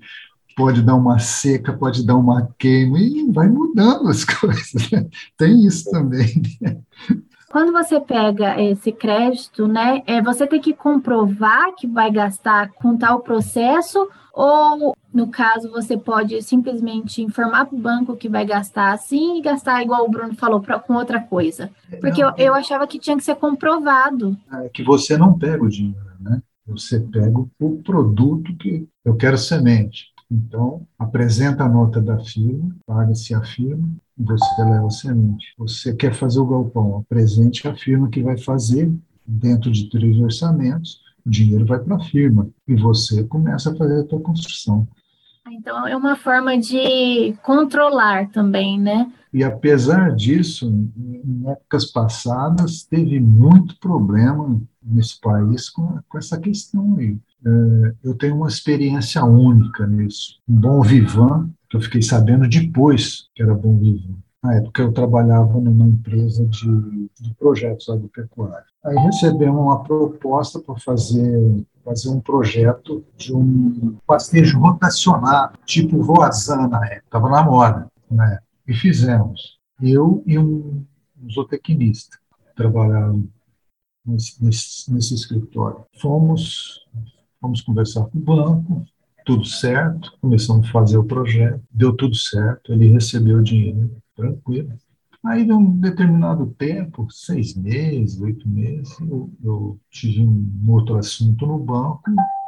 pode 0.53 0.81
dar 0.81 0.95
uma 0.95 1.17
seca, 1.17 1.71
pode 1.71 2.05
dar 2.05 2.17
uma 2.17 2.53
queima, 2.59 2.99
e 2.99 3.31
vai 3.31 3.47
mudando 3.47 4.09
as 4.09 4.25
coisas. 4.27 4.91
Né? 4.91 5.07
Tem 5.37 5.65
isso 5.65 5.89
também. 5.89 6.41
Né? 6.59 6.77
Quando 7.53 7.71
você 7.71 8.01
pega 8.01 8.59
esse 8.59 8.91
crédito, 8.91 9.67
né, 9.67 10.01
é, 10.07 10.19
você 10.19 10.47
tem 10.47 10.59
que 10.59 10.73
comprovar 10.73 11.75
que 11.75 11.85
vai 11.85 12.09
gastar 12.09 12.69
com 12.69 12.97
tal 12.97 13.19
processo 13.19 14.09
ou, 14.33 14.97
no 15.13 15.27
caso, 15.27 15.69
você 15.69 15.95
pode 15.95 16.41
simplesmente 16.41 17.21
informar 17.21 17.67
para 17.67 17.75
o 17.75 17.79
banco 17.79 18.15
que 18.15 18.27
vai 18.27 18.43
gastar 18.43 18.91
assim 18.91 19.37
e 19.37 19.41
gastar, 19.43 19.83
igual 19.83 20.03
o 20.03 20.09
Bruno 20.09 20.33
falou, 20.33 20.61
pra, 20.61 20.79
com 20.79 20.95
outra 20.95 21.21
coisa. 21.21 21.69
Porque 22.01 22.23
não, 22.23 22.29
eu, 22.29 22.47
eu 22.47 22.53
achava 22.55 22.87
que 22.87 22.97
tinha 22.97 23.15
que 23.15 23.23
ser 23.23 23.35
comprovado. 23.35 24.35
É 24.51 24.69
que 24.69 24.81
você 24.81 25.15
não 25.15 25.37
pega 25.37 25.63
o 25.63 25.69
dinheiro, 25.69 26.09
né? 26.21 26.41
Você 26.65 26.99
pega 26.99 27.37
o 27.37 27.77
produto 27.83 28.51
que 28.57 28.87
eu 29.05 29.15
quero 29.15 29.37
semente. 29.37 30.07
Então, 30.31 30.87
apresenta 30.97 31.65
a 31.65 31.69
nota 31.69 32.01
da 32.01 32.17
firma, 32.17 32.75
paga-se 32.87 33.35
a 33.35 33.43
firma, 33.43 33.87
você 34.17 34.63
leva 34.63 34.87
a 34.87 34.91
semente. 34.91 35.53
Você 35.57 35.95
quer 35.95 36.13
fazer 36.13 36.39
o 36.39 36.45
galpão, 36.45 37.05
a 37.09 37.75
firma 37.75 38.09
que 38.09 38.21
vai 38.21 38.37
fazer 38.37 38.91
dentro 39.25 39.71
de 39.71 39.89
três 39.89 40.17
orçamentos 40.19 41.03
o 41.25 41.29
dinheiro 41.29 41.65
vai 41.65 41.79
para 41.79 41.95
a 41.95 42.03
firma 42.03 42.49
e 42.67 42.75
você 42.75 43.23
começa 43.23 43.71
a 43.71 43.75
fazer 43.75 44.01
a 44.01 44.03
tua 44.03 44.19
construção. 44.19 44.87
Então 45.49 45.87
é 45.87 45.95
uma 45.95 46.15
forma 46.15 46.57
de 46.57 47.33
controlar 47.43 48.29
também, 48.29 48.79
né? 48.79 49.11
E 49.33 49.43
apesar 49.43 50.15
disso, 50.15 50.67
em 50.67 51.49
épocas 51.49 51.85
passadas 51.85 52.83
teve 52.83 53.19
muito 53.19 53.77
problema 53.79 54.61
nesse 54.81 55.19
país 55.19 55.69
com, 55.69 55.99
com 56.07 56.17
essa 56.17 56.39
questão 56.39 56.95
aí. 56.97 57.17
É, 57.45 57.93
eu 58.03 58.15
tenho 58.15 58.35
uma 58.35 58.47
experiência 58.47 59.23
única 59.25 59.85
nisso. 59.85 60.39
Um 60.47 60.55
bom 60.55 60.81
vivan, 60.81 61.49
que 61.73 61.77
eu 61.77 61.81
fiquei 61.81 62.03
sabendo 62.03 62.47
depois 62.47 63.29
que 63.33 63.41
era 63.41 63.55
bom 63.55 63.75
vivan. 63.79 64.15
Na 64.43 64.55
época 64.57 64.83
eu 64.83 64.93
trabalhava 64.93 65.59
numa 65.59 65.87
empresa 65.87 66.45
de, 66.45 67.09
de 67.19 67.33
projetos 67.33 67.89
agropecuários. 67.89 68.69
Aí 68.85 68.95
recebemos 68.97 69.59
uma 69.59 69.83
proposta 69.83 70.59
para 70.59 70.75
fazer 70.75 71.65
fazer 71.83 72.09
um 72.09 72.21
projeto 72.21 73.03
de 73.17 73.35
um 73.35 73.97
pastejo 74.07 74.57
rotacionado, 74.57 75.57
tipo 75.65 76.01
Voazan 76.01 76.67
na 76.69 76.85
época, 76.85 77.03
estava 77.05 77.29
na 77.29 77.43
moda, 77.43 77.91
né? 78.09 78.39
E 78.65 78.73
fizemos. 78.73 79.59
Eu 79.81 80.23
e 80.25 80.39
um, 80.39 80.85
um 81.21 81.29
zootecnista 81.29 82.17
trabalharam 82.55 83.27
nesse, 84.05 84.41
nesse, 84.41 84.93
nesse 84.93 85.13
escritório. 85.13 85.83
Fomos, 85.99 86.85
fomos 87.41 87.59
conversar 87.61 88.05
com 88.05 88.17
o 88.17 88.21
banco, 88.21 88.85
tudo 89.23 89.45
certo, 89.45 90.17
começamos 90.21 90.67
a 90.67 90.71
fazer 90.71 90.97
o 90.97 91.03
projeto, 91.03 91.61
deu 91.71 91.93
tudo 91.93 92.15
certo, 92.15 92.71
ele 92.73 92.91
recebeu 92.91 93.37
o 93.37 93.43
dinheiro, 93.43 93.95
tranquilo. 94.15 94.69
Aí, 95.25 95.45
de 95.45 95.53
um 95.53 95.79
determinado 95.79 96.47
tempo, 96.57 97.07
seis 97.09 97.55
meses, 97.55 98.19
oito 98.19 98.47
meses, 98.47 98.99
eu, 98.99 99.31
eu 99.41 99.79
tive 99.89 100.21
um 100.21 100.69
outro 100.69 100.97
assunto 100.97 101.47
no 101.47 101.57
banco 101.57 102.03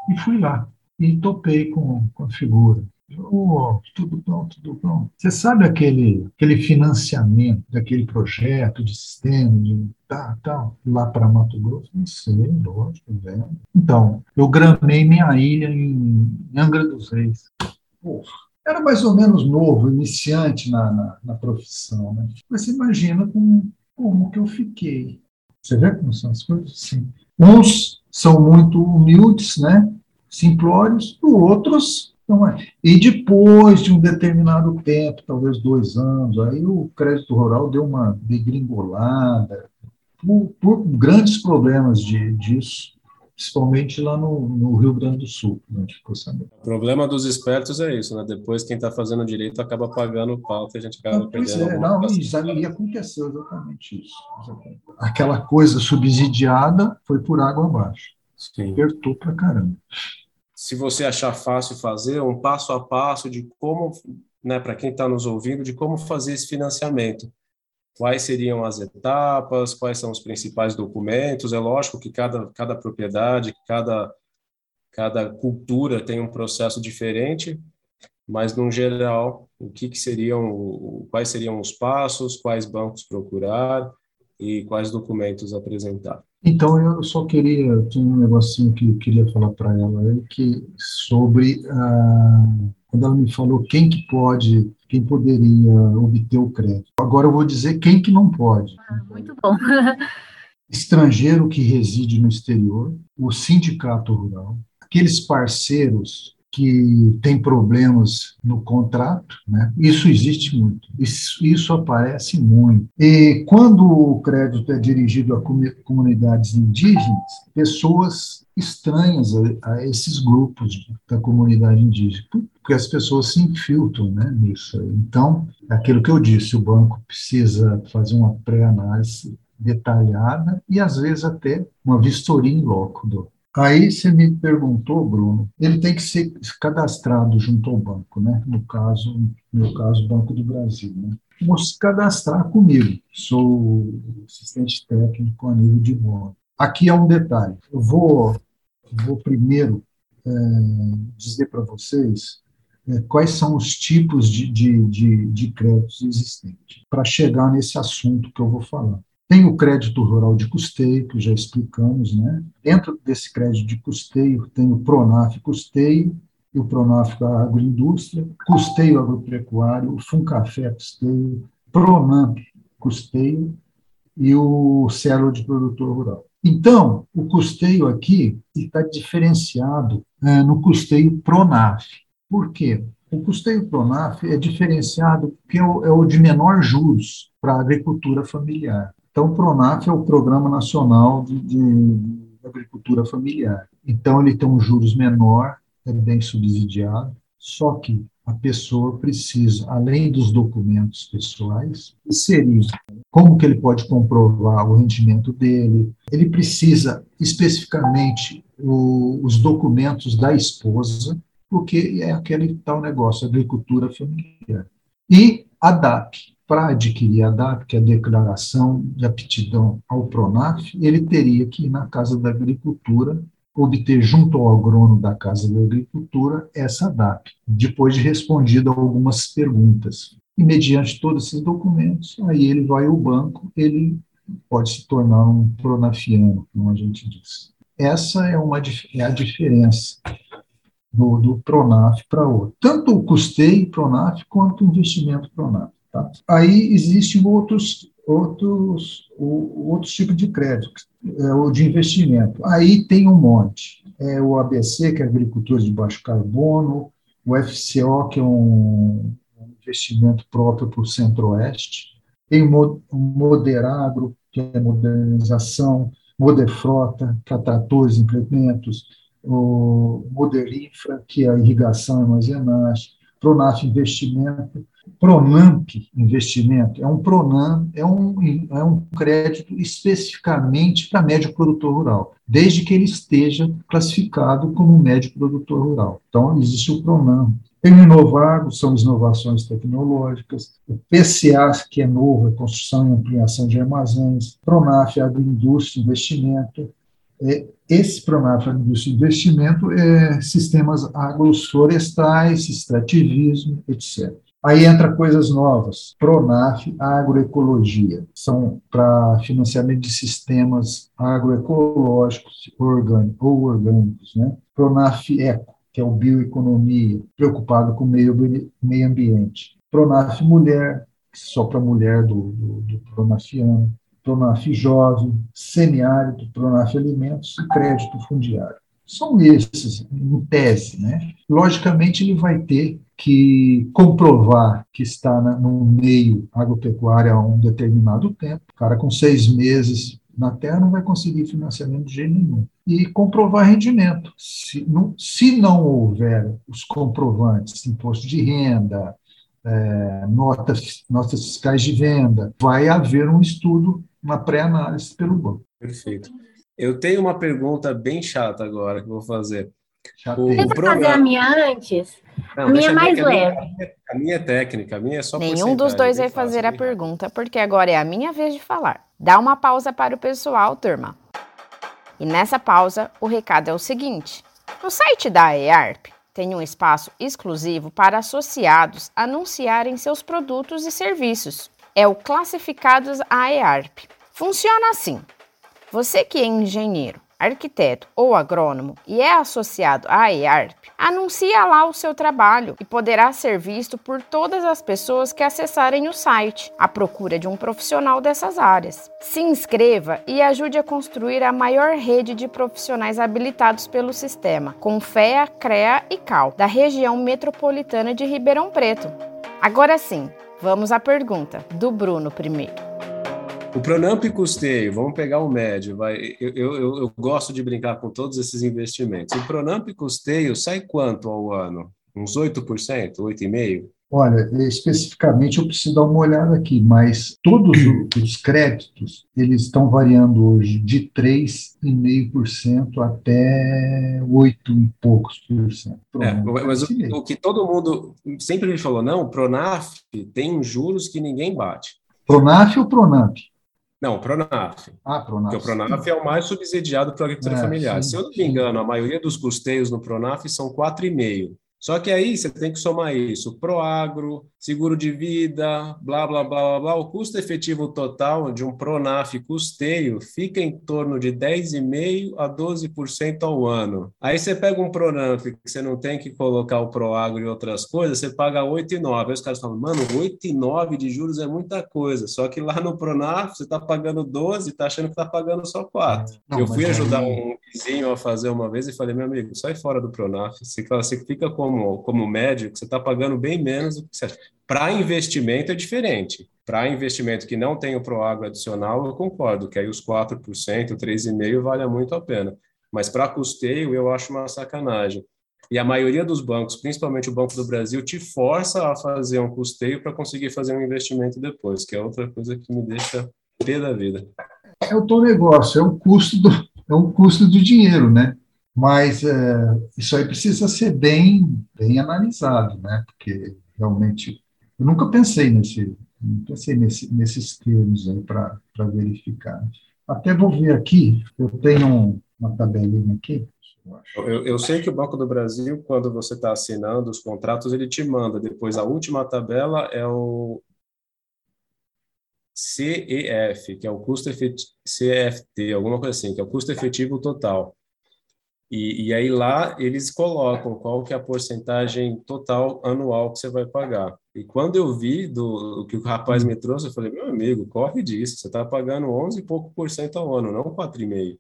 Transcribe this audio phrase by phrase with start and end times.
[0.09, 0.67] e fui lá.
[0.99, 2.83] E topei com, com a figura.
[3.17, 5.09] Oh, tudo bom, tudo bom.
[5.15, 11.59] Você sabe aquele, aquele financiamento daquele projeto de sistema, de tá, tá, lá para Mato
[11.59, 11.91] Grosso?
[11.93, 13.59] Não sei, lógico, vendo.
[13.75, 17.51] Então, eu gramei minha ilha em Angra dos Reis.
[18.01, 22.13] Porra era mais ou menos novo, iniciante na, na, na profissão.
[22.15, 22.27] Né?
[22.49, 25.21] Mas você imagina como, como que eu fiquei.
[25.61, 26.79] Você vê como são as coisas?
[26.79, 27.07] Sim.
[27.37, 29.87] Uns são muito humildes, né?
[30.27, 36.89] simplórios, e outros então, e depois de um determinado tempo, talvez dois anos, aí o
[36.95, 39.69] crédito rural deu uma degringolada,
[40.17, 42.95] por, por grandes problemas de, disso
[43.35, 46.49] principalmente lá no, no, Rio Grande do Sul, a gente ficou sabendo.
[46.61, 48.23] O problema dos espertos é isso, né?
[48.25, 51.69] Depois quem está fazendo direito acaba pagando o pau e a gente acaba não, perdendo.
[51.69, 54.15] É, não, isso, e aconteceu exatamente isso.
[54.97, 58.11] Aquela coisa subsidiada foi por água abaixo.
[58.37, 58.71] Sim.
[58.71, 59.75] Apertou pra caramba.
[60.55, 63.91] Se você achar fácil fazer, um passo a passo de como,
[64.43, 67.31] né, para quem está nos ouvindo, de como fazer esse financiamento
[67.95, 71.53] quais seriam as etapas, quais são os principais documentos.
[71.53, 74.13] É lógico que cada, cada propriedade, cada,
[74.91, 77.59] cada cultura tem um processo diferente,
[78.27, 83.89] mas no geral, o que, que seriam, quais seriam os passos, quais bancos procurar
[84.39, 86.21] e quais documentos apresentar?
[86.45, 91.65] Então, eu só queria, tinha um negocinho que eu queria falar para ela, que sobre,
[91.67, 92.45] ah,
[92.85, 96.91] quando ela me falou quem que pode, quem poderia obter o crédito.
[96.99, 98.75] Agora eu vou dizer quem que não pode.
[98.87, 99.57] Ah, muito bom.
[100.69, 109.35] Estrangeiro que reside no exterior, o sindicato rural, aqueles parceiros que têm problemas no contrato,
[109.45, 109.73] né?
[109.77, 112.87] isso existe muito, isso, isso, aparece muito.
[112.97, 120.87] E quando o crédito é dirigido a comunidades indígenas, pessoas estranhas a, a esses grupos
[121.09, 124.81] da comunidade indígena, porque as pessoas se infiltram né, nisso.
[124.81, 131.25] Então, aquilo que eu disse, o banco precisa fazer uma pré-análise detalhada e, às vezes,
[131.25, 136.33] até uma vistoria em loco do, Aí você me perguntou, Bruno, ele tem que ser
[136.59, 138.43] cadastrado junto ao banco, né?
[138.45, 141.15] No caso, no meu caso, Banco do Brasil, né?
[141.41, 143.93] Vou se cadastrar comigo, sou
[144.25, 146.35] assistente técnico a nível de bola.
[146.57, 147.55] Aqui é um detalhe.
[147.71, 148.35] Eu vou,
[149.05, 149.83] vou primeiro
[150.25, 150.31] é,
[151.17, 152.41] dizer para vocês
[152.87, 158.31] é, quais são os tipos de, de, de, de créditos existentes, para chegar nesse assunto
[158.33, 158.99] que eu vou falar.
[159.27, 162.43] Tem o crédito rural de custeio, que já explicamos, né?
[162.63, 166.15] Dentro desse crédito de custeio, tem o Pronaf Custeio
[166.53, 172.37] e o Pronaf Agroindústria, Custeio Agropecuário, o Funcafé Custeio, Pronamp
[172.79, 173.57] Custeio
[174.15, 176.25] e o Célula de Produtor Rural.
[176.43, 181.83] Então, o custeio aqui está diferenciado é, no custeio Pronaf.
[182.29, 182.85] Por quê?
[183.11, 187.61] O custeio Pronaf é diferenciado porque é o, é o de menor juros para a
[187.61, 188.93] agricultura familiar.
[189.15, 193.65] Então, o PRONAF é o Programa Nacional de, de Agricultura Familiar.
[193.87, 200.11] Então, ele tem um juros menor, é bem subsidiado, só que a pessoa precisa, além
[200.11, 202.65] dos documentos pessoais, inserir
[203.09, 210.35] como que ele pode comprovar o rendimento dele, ele precisa especificamente o, os documentos da
[210.35, 211.17] esposa,
[211.49, 214.67] porque é aquele tal negócio, agricultura familiar.
[215.09, 216.15] E a DAP,
[216.47, 221.65] para adquirir a DAP, que é a Declaração de Aptidão ao PRONAF, ele teria que
[221.65, 227.29] ir na Casa da Agricultura, obter junto ao agrônomo da Casa da Agricultura essa DAP,
[227.47, 230.17] depois de respondido algumas perguntas.
[230.37, 233.97] E mediante todos esses documentos, aí ele vai ao banco, ele
[234.49, 237.53] pode se tornar um pronafiano, como a gente diz.
[237.77, 238.61] Essa é, uma,
[238.95, 239.97] é a diferença
[240.95, 242.55] do, do Pronaf para outro.
[242.59, 245.71] Tanto o custeio Pronaf quanto o investimento Pronaf.
[245.91, 246.11] Tá?
[246.27, 250.71] Aí existem outros, outros, outros tipos de crédito,
[251.17, 252.45] é, o de investimento.
[252.45, 253.83] Aí tem um monte.
[253.99, 256.91] É o ABC, que é agricultura de baixo carbono,
[257.25, 259.13] o FCO, que é um
[259.61, 261.95] investimento próprio para o centro-oeste,
[262.29, 268.87] tem o Moderagro, que é modernização, Moderfrota, que é tratores, implementos,
[269.25, 274.65] o Moderinfra, que é a irrigação e armazenagem, Pronaf Investimento,
[274.99, 278.15] Pronamp Investimento é um Pronam, é um,
[278.51, 285.11] é um crédito especificamente para médio produtor rural, desde que ele esteja classificado como médio
[285.13, 286.01] produtor rural.
[286.09, 287.33] Então, existe o Pronam.
[287.61, 293.47] Tem Inovago, são as inovações tecnológicas, o PCA, que é novo, é construção e ampliação
[293.47, 296.69] de armazéns, Pronaf, agroindústria, investimento,
[297.69, 304.13] esse Pronaf Agroindústria e Investimento é sistemas agroflorestais, extrativismo, etc.
[304.45, 314.15] Aí entra coisas novas, Pronaf, agroecologia, são para financiamento de sistemas agroecológicos orgânicos, ou orgânicos,
[314.15, 314.37] né?
[314.53, 318.15] Pronaf Eco, que é o bioeconomia, preocupado com o meio,
[318.61, 319.57] meio ambiente.
[319.71, 323.73] Pronaf Mulher, só para mulher do, do, do Pronafiano.
[324.05, 328.55] Pronaf Jovem, Semiárido, Pronaf Alimentos e Crédito Fundiário.
[328.85, 330.79] São esses, em tese.
[330.79, 331.13] Né?
[331.27, 338.43] Logicamente, ele vai ter que comprovar que está no meio agropecuário há um determinado tempo.
[338.53, 342.45] O cara com seis meses na terra não vai conseguir financiamento de jeito nenhum.
[342.65, 344.13] E comprovar rendimento.
[344.17, 348.95] Se não, se não houver os comprovantes, imposto de renda,
[349.43, 355.43] é, notas, notas fiscais de venda, vai haver um estudo, uma pré-análise pelo banco.
[355.59, 356.11] Perfeito.
[356.55, 359.51] Eu tenho uma pergunta bem chata agora que vou fazer.
[360.17, 360.75] O, Tenta programa...
[360.75, 361.97] fazer a minha antes.
[362.37, 363.37] Não, a minha é mais leve.
[363.37, 366.43] A minha, a minha, é técnica, a minha é só Nenhum dos dois vai fazer
[366.43, 368.85] fácil, a pergunta, porque agora é a minha vez de falar.
[368.99, 370.95] Dá uma pausa para o pessoal, turma.
[371.99, 374.23] E nessa pausa, o recado é o seguinte:
[374.63, 381.51] No site da EARP tem um espaço exclusivo para associados anunciarem seus produtos e serviços.
[381.77, 383.89] É o Classificados AEARP.
[384.13, 385.01] Funciona assim:
[385.69, 391.73] você que é engenheiro, arquiteto ou agrônomo e é associado à EARP, anuncia lá o
[391.73, 396.65] seu trabalho e poderá ser visto por todas as pessoas que acessarem o site à
[396.65, 398.89] procura de um profissional dessas áreas.
[399.01, 404.79] Se inscreva e ajude a construir a maior rede de profissionais habilitados pelo sistema, com
[404.79, 408.89] FEA, CREA e CAL, da região metropolitana de Ribeirão Preto.
[409.41, 410.09] Agora sim,
[410.41, 412.53] vamos à pergunta do Bruno primeiro.
[413.55, 416.17] O Pronamp custeio, vamos pegar o médio, vai.
[416.19, 419.17] Eu, eu, eu gosto de brincar com todos esses investimentos.
[419.17, 421.71] O Pronamp custeio sai quanto ao ano?
[421.95, 423.69] Uns 8%, 8,5%?
[423.91, 427.55] Olha, especificamente eu preciso dar uma olhada aqui, mas todos
[428.01, 435.79] os créditos, eles estão variando hoje de 3,5% até 8 e poucos por cento.
[436.01, 436.67] É, mas o,
[436.97, 439.75] o, que todo mundo sempre me falou, não, o Pronaf
[440.13, 441.75] tem juros que ninguém bate.
[442.07, 443.15] Pronaf ou Pronamp?
[443.81, 444.71] Não, Pronaf.
[444.83, 445.31] Ah, Pronaf.
[445.31, 447.83] Porque o Pronaf é o mais subsidiado para a agricultura é, familiar.
[447.83, 451.35] Sim, Se eu não me engano, a maioria dos custeios no Pronaf são 4,5%.
[451.59, 456.41] Só que aí você tem que somar isso, Proagro, seguro de vida, blá, blá, blá,
[456.41, 456.75] blá, blá.
[456.75, 463.23] O custo efetivo total de um Pronaf custeio fica em torno de 10,5% a 12%
[463.23, 463.91] ao ano.
[463.99, 467.65] Aí você pega um Pronaf que você não tem que colocar o Proagro e outras
[467.65, 469.07] coisas, você paga 8,9%.
[469.07, 472.07] Aí os caras falam, mano, 8,9% de juros é muita coisa.
[472.07, 475.43] Só que lá no Pronaf você está pagando 12% e está achando que está pagando
[475.47, 476.19] só 4%.
[476.29, 477.11] Não, Eu fui ajudar aí...
[477.11, 480.37] um vizinho a fazer uma vez e falei, meu amigo, sai fora do Pronaf.
[480.39, 484.07] Você classifica como, como médio, você está pagando bem menos do que você.
[484.47, 486.27] Para investimento é diferente.
[486.43, 490.21] Para investimento que não tem o Proagro adicional, eu concordo que aí os 4%,
[490.75, 492.35] 3,5% vale muito a pena.
[492.71, 495.05] Mas para custeio, eu acho uma sacanagem.
[495.51, 499.29] E a maioria dos bancos, principalmente o Banco do Brasil, te força a fazer um
[499.29, 503.07] custeio para conseguir fazer um investimento depois, que é outra coisa que me deixa
[503.43, 504.07] pé da vida.
[504.61, 508.17] É o teu negócio, é o custo do, é um custo do dinheiro, né?
[508.55, 512.83] Mas é, isso aí precisa ser bem, bem analisado, né?
[512.85, 514.23] Porque realmente
[514.57, 515.77] eu nunca pensei nesse,
[516.25, 518.39] pensei nesse, nesses termos aí para
[518.73, 519.45] verificar.
[519.85, 523.27] Até vou ver aqui, eu tenho uma tabelinha aqui.
[523.95, 527.67] Eu, eu, sei que o Banco do Brasil, quando você está assinando os contratos, ele
[527.67, 528.19] te manda.
[528.19, 530.41] Depois, a última tabela é o
[532.33, 536.99] CEF, que é o custo efetivo, CFT, alguma coisa assim, que é o custo efetivo
[536.99, 537.55] total.
[538.49, 543.29] E, e, aí lá eles colocam qual que é a porcentagem total anual que você
[543.29, 543.95] vai pagar.
[544.13, 547.47] E quando eu vi do o que o rapaz me trouxe, eu falei, meu amigo,
[547.47, 551.17] corre disso, você está pagando 11 e pouco por cento ao ano, não 4,5%.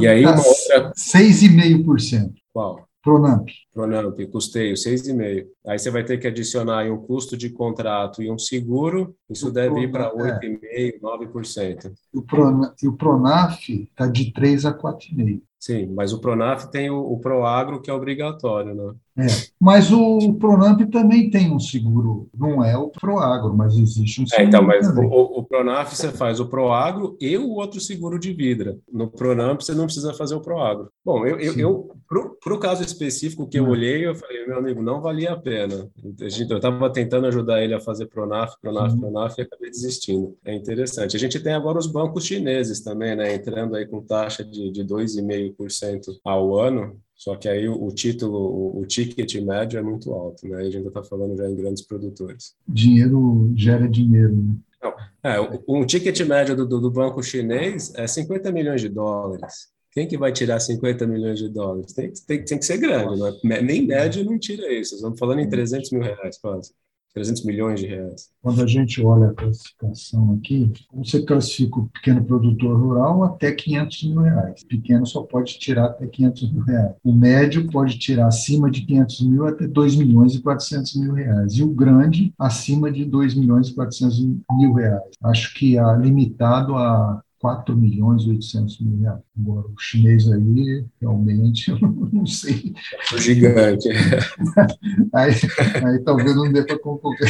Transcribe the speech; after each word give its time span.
E 0.00 0.06
aí 0.06 0.22
tá 0.22 0.32
uma 0.32 0.46
outra... 0.46 0.92
6,5%. 0.92 2.34
Qual? 2.52 2.86
Pronamp. 3.04 3.48
Pronamp, 3.72 4.18
custeio 4.32 4.74
6,5. 4.74 5.46
Aí 5.66 5.78
você 5.78 5.90
vai 5.90 6.02
ter 6.04 6.16
que 6.16 6.26
adicionar 6.26 6.90
um 6.90 6.96
custo 6.96 7.36
de 7.36 7.50
contrato 7.50 8.22
e 8.22 8.30
um 8.30 8.38
seguro, 8.38 9.14
isso 9.28 9.48
o 9.48 9.50
deve 9.50 9.80
ir 9.80 9.90
para 9.90 10.10
8,5%, 10.14 10.60
é. 10.62 10.98
9%. 10.98 11.92
O 12.14 12.22
Pronaf, 12.22 12.74
e 12.82 12.88
o 12.88 12.96
Pronaf 12.96 13.68
está 13.68 14.06
de 14.06 14.32
3 14.32 14.64
a 14.64 14.72
4,5%. 14.72 15.42
Sim, 15.66 15.86
mas 15.94 16.12
o 16.12 16.20
Pronaf 16.20 16.66
tem 16.70 16.90
o, 16.90 16.96
o 17.00 17.18
Proagro 17.20 17.80
que 17.82 17.90
é 17.90 17.94
obrigatório, 17.94 18.72
né? 18.74 18.94
É, 19.16 19.26
mas 19.60 19.92
o 19.92 20.34
Pronamp 20.34 20.80
também 20.90 21.30
tem 21.30 21.52
um 21.52 21.60
seguro, 21.60 22.28
não 22.36 22.64
é 22.64 22.76
o 22.76 22.88
Proagro, 22.88 23.54
mas 23.54 23.76
existe 23.76 24.20
um 24.20 24.26
seguro. 24.26 24.44
É, 24.44 24.48
então, 24.48 24.62
mas 24.62 24.88
o, 24.88 25.02
o, 25.02 25.44
Pronaf 25.44 25.94
você 25.94 26.10
faz 26.10 26.40
o 26.40 26.46
Proagro 26.46 27.16
e 27.20 27.36
o 27.38 27.50
outro 27.50 27.80
seguro 27.80 28.18
de 28.18 28.32
vida. 28.32 28.76
No 28.92 29.08
Pronamp 29.08 29.60
você 29.60 29.72
não 29.72 29.84
precisa 29.84 30.12
fazer 30.14 30.34
o 30.34 30.40
Proagro. 30.40 30.90
Bom, 31.04 31.24
eu, 31.24 31.38
eu, 31.38 31.54
eu 31.56 31.96
para 32.42 32.54
o 32.54 32.58
caso 32.58 32.82
específico 32.82 33.46
que 33.46 33.58
eu 33.58 33.68
olhei, 33.68 34.04
eu 34.04 34.14
falei, 34.16 34.46
meu 34.46 34.58
amigo, 34.58 34.82
não 34.82 35.00
valia 35.00 35.32
a 35.32 35.36
pena. 35.36 35.88
Eu 36.18 36.26
estava 36.26 36.90
tentando 36.90 37.26
ajudar 37.28 37.62
ele 37.62 37.74
a 37.74 37.80
fazer 37.80 38.06
Pronaf, 38.06 38.54
Pronaf, 38.60 38.92
uhum. 38.92 39.00
Pronaf 39.00 39.38
e 39.38 39.42
acabei 39.42 39.70
desistindo. 39.70 40.36
É 40.44 40.54
interessante. 40.54 41.16
A 41.16 41.20
gente 41.20 41.38
tem 41.40 41.52
agora 41.52 41.78
os 41.78 41.86
bancos 41.86 42.24
chineses 42.24 42.80
também, 42.80 43.14
né? 43.14 43.34
Entrando 43.34 43.76
aí 43.76 43.86
com 43.86 44.02
taxa 44.02 44.44
de, 44.44 44.70
de 44.70 44.84
2,5% 44.84 46.18
ao 46.24 46.58
ano. 46.58 47.00
Só 47.16 47.36
que 47.36 47.48
aí 47.48 47.68
o, 47.68 47.88
título, 47.88 48.38
o, 48.38 48.80
o, 48.80 48.86
ticket 48.86 49.34
médio 49.36 49.78
é 49.78 49.82
muito 49.82 50.12
alto, 50.12 50.46
né? 50.48 50.58
A 50.58 50.70
gente 50.70 50.88
está 50.88 51.02
falando 51.02 51.36
já 51.36 51.48
em 51.48 51.54
grandes 51.54 51.82
produtores. 51.82 52.54
Dinheiro 52.66 53.52
gera 53.54 53.88
dinheiro, 53.88 54.34
né? 54.34 54.54
Não, 54.82 54.94
é, 55.22 55.40
um 55.66 55.86
ticket 55.86 56.20
médio 56.20 56.54
do, 56.54 56.66
do 56.66 56.90
banco 56.90 57.22
chinês 57.22 57.92
é 57.94 58.06
50 58.06 58.52
milhões 58.52 58.80
de 58.80 58.88
dólares. 58.88 59.72
Quem 59.92 60.08
que 60.08 60.18
vai 60.18 60.32
tirar 60.32 60.58
50 60.58 61.06
milhões 61.06 61.38
de 61.38 61.48
dólares? 61.48 61.92
Tem, 61.92 62.12
tem, 62.26 62.44
tem 62.44 62.58
que 62.58 62.64
ser 62.64 62.78
grande, 62.78 63.16
não 63.16 63.28
é? 63.28 63.62
nem 63.62 63.86
médio 63.86 64.24
não 64.24 64.38
tira 64.38 64.70
isso. 64.72 64.96
Estamos 64.96 65.18
falando 65.18 65.38
em 65.38 65.48
300 65.48 65.92
mil 65.92 66.02
reais 66.02 66.36
quase. 66.38 66.72
300 67.14 67.44
milhões 67.44 67.80
de 67.80 67.86
reais. 67.86 68.28
Quando 68.42 68.62
a 68.62 68.66
gente 68.66 69.00
olha 69.02 69.28
a 69.28 69.34
classificação 69.34 70.34
aqui, 70.34 70.72
você 70.92 71.22
classifica 71.22 71.78
o 71.78 71.88
pequeno 71.88 72.24
produtor 72.24 72.76
rural 72.76 73.22
até 73.22 73.52
500 73.52 74.04
mil 74.04 74.20
reais. 74.20 74.62
O 74.62 74.66
pequeno 74.66 75.06
só 75.06 75.22
pode 75.22 75.56
tirar 75.58 75.86
até 75.86 76.06
500 76.06 76.52
mil 76.52 76.62
reais. 76.62 76.92
O 77.04 77.12
médio 77.12 77.70
pode 77.70 77.98
tirar 77.98 78.26
acima 78.26 78.68
de 78.68 78.84
500 78.84 79.20
mil 79.28 79.46
até 79.46 79.66
2 79.66 79.96
milhões 79.96 80.34
e 80.34 80.42
400 80.42 80.96
mil 80.96 81.12
reais. 81.12 81.52
E 81.54 81.62
o 81.62 81.68
grande, 81.68 82.34
acima 82.36 82.90
de 82.90 83.04
2 83.04 83.34
milhões 83.34 83.68
e 83.68 83.74
400 83.74 84.18
mil 84.58 84.72
reais. 84.72 85.02
Acho 85.22 85.54
que 85.54 85.78
é 85.78 85.96
limitado 85.96 86.74
a 86.74 87.22
4 87.44 87.76
milhões 87.76 88.22
e 88.22 88.30
800 88.30 88.80
mil 88.80 89.00
reais. 89.00 89.20
Agora, 89.38 89.66
o 89.68 89.78
chinês 89.78 90.32
aí, 90.32 90.82
realmente, 90.98 91.68
eu 91.76 91.78
não 92.10 92.24
sei. 92.24 92.72
Gigante. 93.18 93.90
aí, 95.12 95.32
aí 95.84 95.98
talvez 96.02 96.34
não 96.34 96.50
dê 96.50 96.64
para 96.64 96.78
concorrer. 96.78 97.28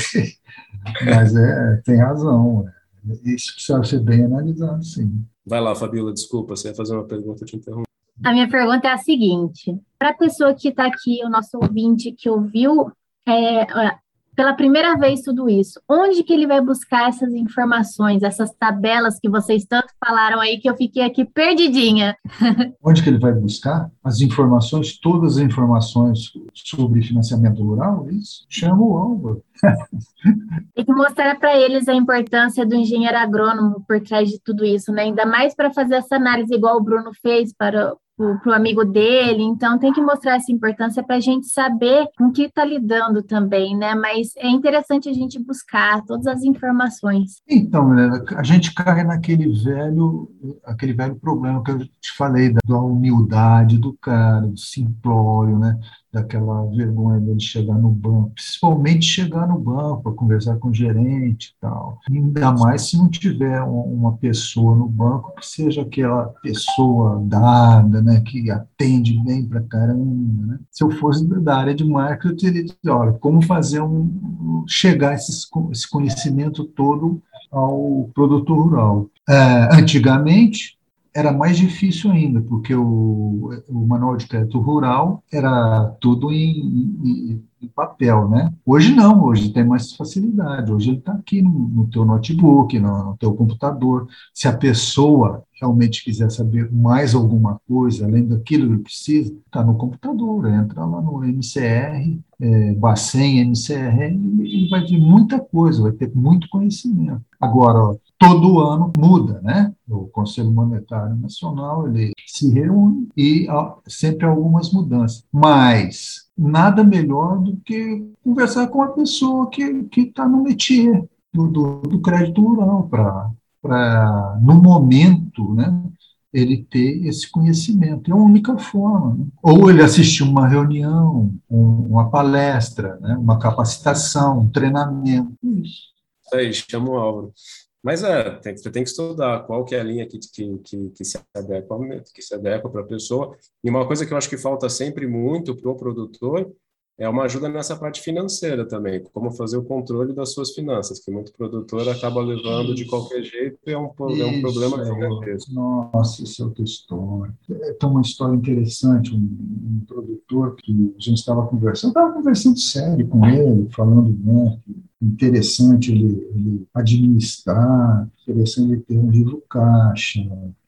Mas 1.05 1.35
é, 1.35 1.83
tem 1.85 1.97
razão. 1.97 2.65
É. 3.09 3.29
Isso 3.29 3.55
precisa 3.55 3.83
ser 3.83 4.05
bem 4.05 4.25
analisado, 4.25 4.85
sim. 4.85 5.27
Vai 5.45 5.61
lá, 5.61 5.75
Fabiola, 5.75 6.13
desculpa, 6.13 6.55
você 6.55 6.69
ia 6.69 6.77
fazer 6.77 6.95
uma 6.95 7.09
pergunta, 7.09 7.45
te 7.45 7.57
interrompo. 7.57 7.89
A 8.23 8.33
minha 8.33 8.49
pergunta 8.49 8.87
é 8.87 8.93
a 8.93 8.99
seguinte: 8.99 9.77
para 9.99 10.11
a 10.11 10.17
pessoa 10.17 10.55
que 10.55 10.69
está 10.69 10.87
aqui, 10.87 11.25
o 11.25 11.29
nosso 11.29 11.59
ouvinte 11.61 12.13
que 12.13 12.31
ouviu 12.31 12.93
é, 13.27 13.67
pela 14.35 14.55
primeira 14.55 14.97
vez 14.97 15.23
tudo 15.23 15.49
isso, 15.49 15.81
onde 15.89 16.23
que 16.23 16.33
ele 16.33 16.47
vai 16.47 16.61
buscar 16.61 17.09
essas 17.09 17.33
informações, 17.33 18.23
essas 18.23 18.53
tabelas 18.55 19.19
que 19.19 19.29
vocês 19.29 19.65
tanto 19.65 19.89
falaram 20.05 20.41
aí 20.41 20.59
que 20.59 20.69
eu 20.69 20.77
fiquei 20.77 21.03
aqui 21.03 21.25
perdidinha? 21.25 22.17
onde 22.83 23.03
que 23.03 23.09
ele 23.09 23.19
vai 23.19 23.33
buscar 23.33 23.91
as 24.03 24.21
informações, 24.21 24.99
todas 24.99 25.39
as 25.39 25.45
informações 25.45 26.33
sobre 26.53 27.03
financiamento 27.03 27.63
rural? 27.63 28.09
Isso 28.11 28.45
chama 28.49 28.83
o 28.83 28.97
Álvaro. 28.97 29.43
Tem 30.75 30.85
que 30.85 30.93
mostrar 30.93 31.39
para 31.39 31.57
eles 31.57 31.89
a 31.89 31.95
importância 31.95 32.67
do 32.67 32.75
engenheiro 32.75 33.17
agrônomo 33.17 33.85
por 33.87 34.01
trás 34.01 34.29
de 34.29 34.41
tudo 34.41 34.65
isso, 34.65 34.93
né? 34.93 35.03
Ainda 35.03 35.25
mais 35.25 35.55
para 35.55 35.73
fazer 35.73 35.97
essa 35.97 36.17
análise 36.17 36.55
igual 36.55 36.77
o 36.77 36.83
Bruno 36.83 37.11
fez 37.23 37.53
para 37.53 37.95
para 38.17 38.53
o 38.53 38.55
amigo 38.55 38.85
dele, 38.85 39.43
então 39.43 39.79
tem 39.79 39.93
que 39.93 40.01
mostrar 40.01 40.37
essa 40.37 40.53
importância 40.53 41.03
para 41.03 41.17
a 41.17 41.21
gente 41.21 41.47
saber 41.49 42.07
com 42.17 42.31
que 42.31 42.43
está 42.43 42.65
lidando 42.65 43.23
também, 43.23 43.77
né? 43.77 43.95
Mas 43.95 44.37
é 44.37 44.49
interessante 44.49 45.09
a 45.09 45.13
gente 45.13 45.43
buscar 45.43 46.03
todas 46.05 46.27
as 46.27 46.43
informações. 46.45 47.43
Então, 47.49 47.93
a 48.37 48.43
gente 48.43 48.73
cai 48.73 49.03
naquele 49.05 49.53
velho, 49.53 50.31
aquele 50.65 50.93
velho 50.93 51.17
problema 51.17 51.63
que 51.63 51.71
eu 51.71 51.79
te 51.79 52.17
falei 52.17 52.53
da 52.53 52.79
humildade 52.79 53.79
do 53.79 53.93
cara, 53.95 54.47
do 54.47 54.59
simplório, 54.59 55.59
né? 55.59 55.79
Daquela 56.15 56.65
vergonha 56.67 57.19
dele 57.19 57.41
chegar 57.41 57.75
no 57.75 57.91
banco, 57.91 58.31
principalmente 58.31 59.05
chegar 59.05 59.49
no 59.49 59.59
banco 59.59 60.05
para 60.05 60.13
conversar 60.13 60.57
com 60.57 60.69
o 60.69 60.75
gerente 60.75 61.49
e 61.49 61.61
tal. 61.61 61.99
Ainda 62.09 62.53
mais 62.53 62.83
se 62.83 62.97
não 62.97 63.09
tiver 63.09 63.61
uma 63.63 64.17
pessoa 64.17 64.77
no 64.77 64.89
banco 64.89 65.35
que 65.35 65.45
seja 65.45 65.83
aquela 65.83 66.27
pessoa 66.41 67.21
dada, 67.25 68.01
né, 68.01 68.21
que 68.21 68.49
atende 68.49 69.21
bem 69.25 69.45
para 69.45 69.61
caramba. 69.63 70.47
Né? 70.47 70.59
Se 70.71 70.85
eu 70.85 70.91
fosse 70.93 71.27
da 71.41 71.57
área 71.57 71.75
de 71.75 71.85
marketing, 71.85 72.29
eu 72.29 72.37
teria 72.37 72.65
dito, 72.65 72.79
olha, 72.89 73.13
como 73.15 73.43
fazer 73.43 73.83
um 73.83 74.65
chegar 74.69 75.15
esse, 75.15 75.33
esse 75.73 75.91
conhecimento 75.91 76.65
todo 76.65 77.21
ao 77.51 78.09
produtor 78.15 78.63
rural. 78.63 79.11
É, 79.29 79.75
antigamente, 79.75 80.79
era 81.15 81.33
mais 81.33 81.57
difícil 81.57 82.11
ainda, 82.11 82.41
porque 82.43 82.75
o, 82.75 83.51
o 83.69 83.87
manual 83.87 84.17
de 84.17 84.27
crédito 84.27 84.59
rural 84.59 85.23
era 85.33 85.87
tudo 86.01 86.33
em, 86.33 86.59
em, 87.05 87.43
em, 87.63 87.69
papel, 87.69 88.29
né? 88.29 88.53
Hoje 88.67 88.93
não, 88.95 89.25
hoje 89.25 89.53
tem 89.53 89.65
mais 89.65 89.95
facilidade, 89.95 90.73
hoje 90.73 90.91
ele 90.91 90.99
está 90.99 91.13
aqui 91.13 91.41
no, 91.41 91.51
no 91.51 91.87
teu 91.87 92.05
notebook, 92.05 92.79
no, 92.79 93.05
no 93.05 93.17
teu 93.17 93.33
computador. 93.33 94.09
Se 94.35 94.49
a 94.49 94.53
pessoa 94.57 95.45
realmente 95.61 96.05
quiser 96.05 96.31
saber 96.31 96.71
mais 96.71 97.15
alguma 97.15 97.61
coisa, 97.67 98.05
além 98.05 98.27
daquilo 98.27 98.67
que 98.67 98.75
ele 98.75 98.83
precisa, 98.83 99.33
está 99.47 99.65
no 99.65 99.77
computador, 99.77 100.47
entra 100.47 100.85
lá 100.85 101.01
no 101.01 101.25
MCR, 101.25 102.19
é, 102.41 102.75
Bacen, 102.75 103.41
MCR, 103.41 104.15
e 104.43 104.69
vai 104.69 104.85
ver 104.85 104.99
muita 104.99 105.39
coisa, 105.39 105.83
vai 105.83 105.93
ter 105.93 106.13
muito 106.15 106.49
conhecimento. 106.49 107.23
Agora, 107.41 107.79
ó, 107.79 107.97
todo 108.19 108.61
ano 108.61 108.93
muda, 108.97 109.41
né? 109.43 109.73
O 109.89 110.07
Conselho 110.07 110.51
Monetário 110.51 111.17
Nacional 111.17 111.89
ele 111.89 112.13
se 112.27 112.51
reúne 112.51 113.09
e 113.17 113.47
há 113.49 113.75
sempre 113.87 114.27
algumas 114.27 114.73
mudanças, 114.73 115.25
mas 115.33 116.27
nada 116.37 116.83
melhor 116.83 117.39
do 117.39 117.57
que 117.65 118.05
conversar 118.23 118.69
com 118.69 118.83
a 118.83 118.89
pessoa 118.89 119.49
que 119.51 119.89
está 119.97 120.29
no 120.29 120.43
métier 120.43 121.05
do, 121.33 121.49
do, 121.49 121.81
do 121.83 122.01
crédito 122.01 122.41
rural 122.41 122.89
para, 123.61 124.39
no 124.41 124.55
momento, 124.55 125.55
né? 125.55 125.83
ele 126.35 126.65
ter 126.65 127.07
esse 127.07 127.31
conhecimento. 127.31 128.11
É 128.11 128.13
a 128.13 128.17
única 128.17 128.59
forma. 128.59 129.15
Né? 129.15 129.27
Ou 129.41 129.71
ele 129.71 129.83
assistir 129.83 130.25
uma 130.25 130.49
reunião, 130.49 131.33
um, 131.49 131.87
uma 131.89 132.11
palestra, 132.11 132.99
né? 133.01 133.17
uma 133.17 133.39
capacitação, 133.39 134.41
um 134.41 134.51
treinamento. 134.51 135.33
Isso. 135.43 135.95
Aí, 136.33 136.53
chama 136.53 136.91
o 136.91 136.97
Álvaro. 136.97 137.33
Mas 137.85 138.03
é, 138.03 138.31
tem, 138.37 138.57
você 138.57 138.71
tem 138.71 138.83
que 138.83 138.89
estudar 138.89 139.41
qual 139.41 139.63
que 139.63 139.75
é 139.75 139.81
a 139.81 139.85
linha 139.85 140.07
que, 140.07 140.19
que, 140.19 140.59
que, 140.59 140.91
que 140.91 141.05
se 141.05 141.21
adequa 141.35 141.77
que 142.15 142.23
se 142.23 142.35
adequa 142.35 142.71
para 142.71 142.81
a 142.81 142.87
pessoa. 142.87 143.37
E 143.63 143.69
uma 143.69 143.87
coisa 143.87 144.07
que 144.07 144.13
eu 144.15 144.17
acho 144.17 144.31
que 144.31 144.39
falta 144.39 144.71
sempre 144.71 145.07
muito 145.07 145.55
para 145.55 145.71
o 145.71 145.77
produtor 145.77 146.51
é 146.97 147.09
uma 147.09 147.25
ajuda 147.25 147.49
nessa 147.49 147.77
parte 147.77 148.01
financeira 148.01 148.65
também, 148.67 149.03
como 149.13 149.33
fazer 149.33 149.57
o 149.57 149.65
controle 149.65 150.15
das 150.15 150.33
suas 150.33 150.53
finanças, 150.53 151.01
que 151.01 151.11
muito 151.11 151.33
produtor 151.33 151.89
acaba 151.89 152.23
levando 152.23 152.67
isso. 152.67 152.77
de 152.77 152.85
qualquer 152.87 153.23
jeito 153.23 153.59
e 153.67 153.73
é 153.73 153.79
um, 153.79 153.87
é 153.87 154.25
um 154.25 154.41
problema 154.41 154.81
é, 154.81 154.85
gigantesco. 154.85 155.53
Nossa, 155.53 156.23
isso 156.23 156.41
é 156.41 156.45
outra 156.47 156.63
história. 156.63 157.35
Tem 157.49 157.91
uma 157.91 158.01
história 158.01 158.37
interessante, 158.37 159.13
um, 159.13 159.19
um 159.19 159.85
produtor 159.87 160.55
que 160.57 160.95
a 160.97 161.01
gente 161.01 161.19
estava 161.19 161.47
conversando, 161.49 161.91
estava 161.91 162.13
conversando 162.13 162.59
sério 162.59 163.07
com 163.09 163.27
ele, 163.27 163.69
falando, 163.73 164.17
né, 164.25 164.59
interessante 165.05 165.93
ele, 165.93 166.27
ele 166.35 166.67
administrar, 166.75 168.09
interessante 168.23 168.73
ele 168.73 168.81
ter 168.83 168.99
um 168.99 169.11
livro 169.11 169.43
caixa, 169.49 170.21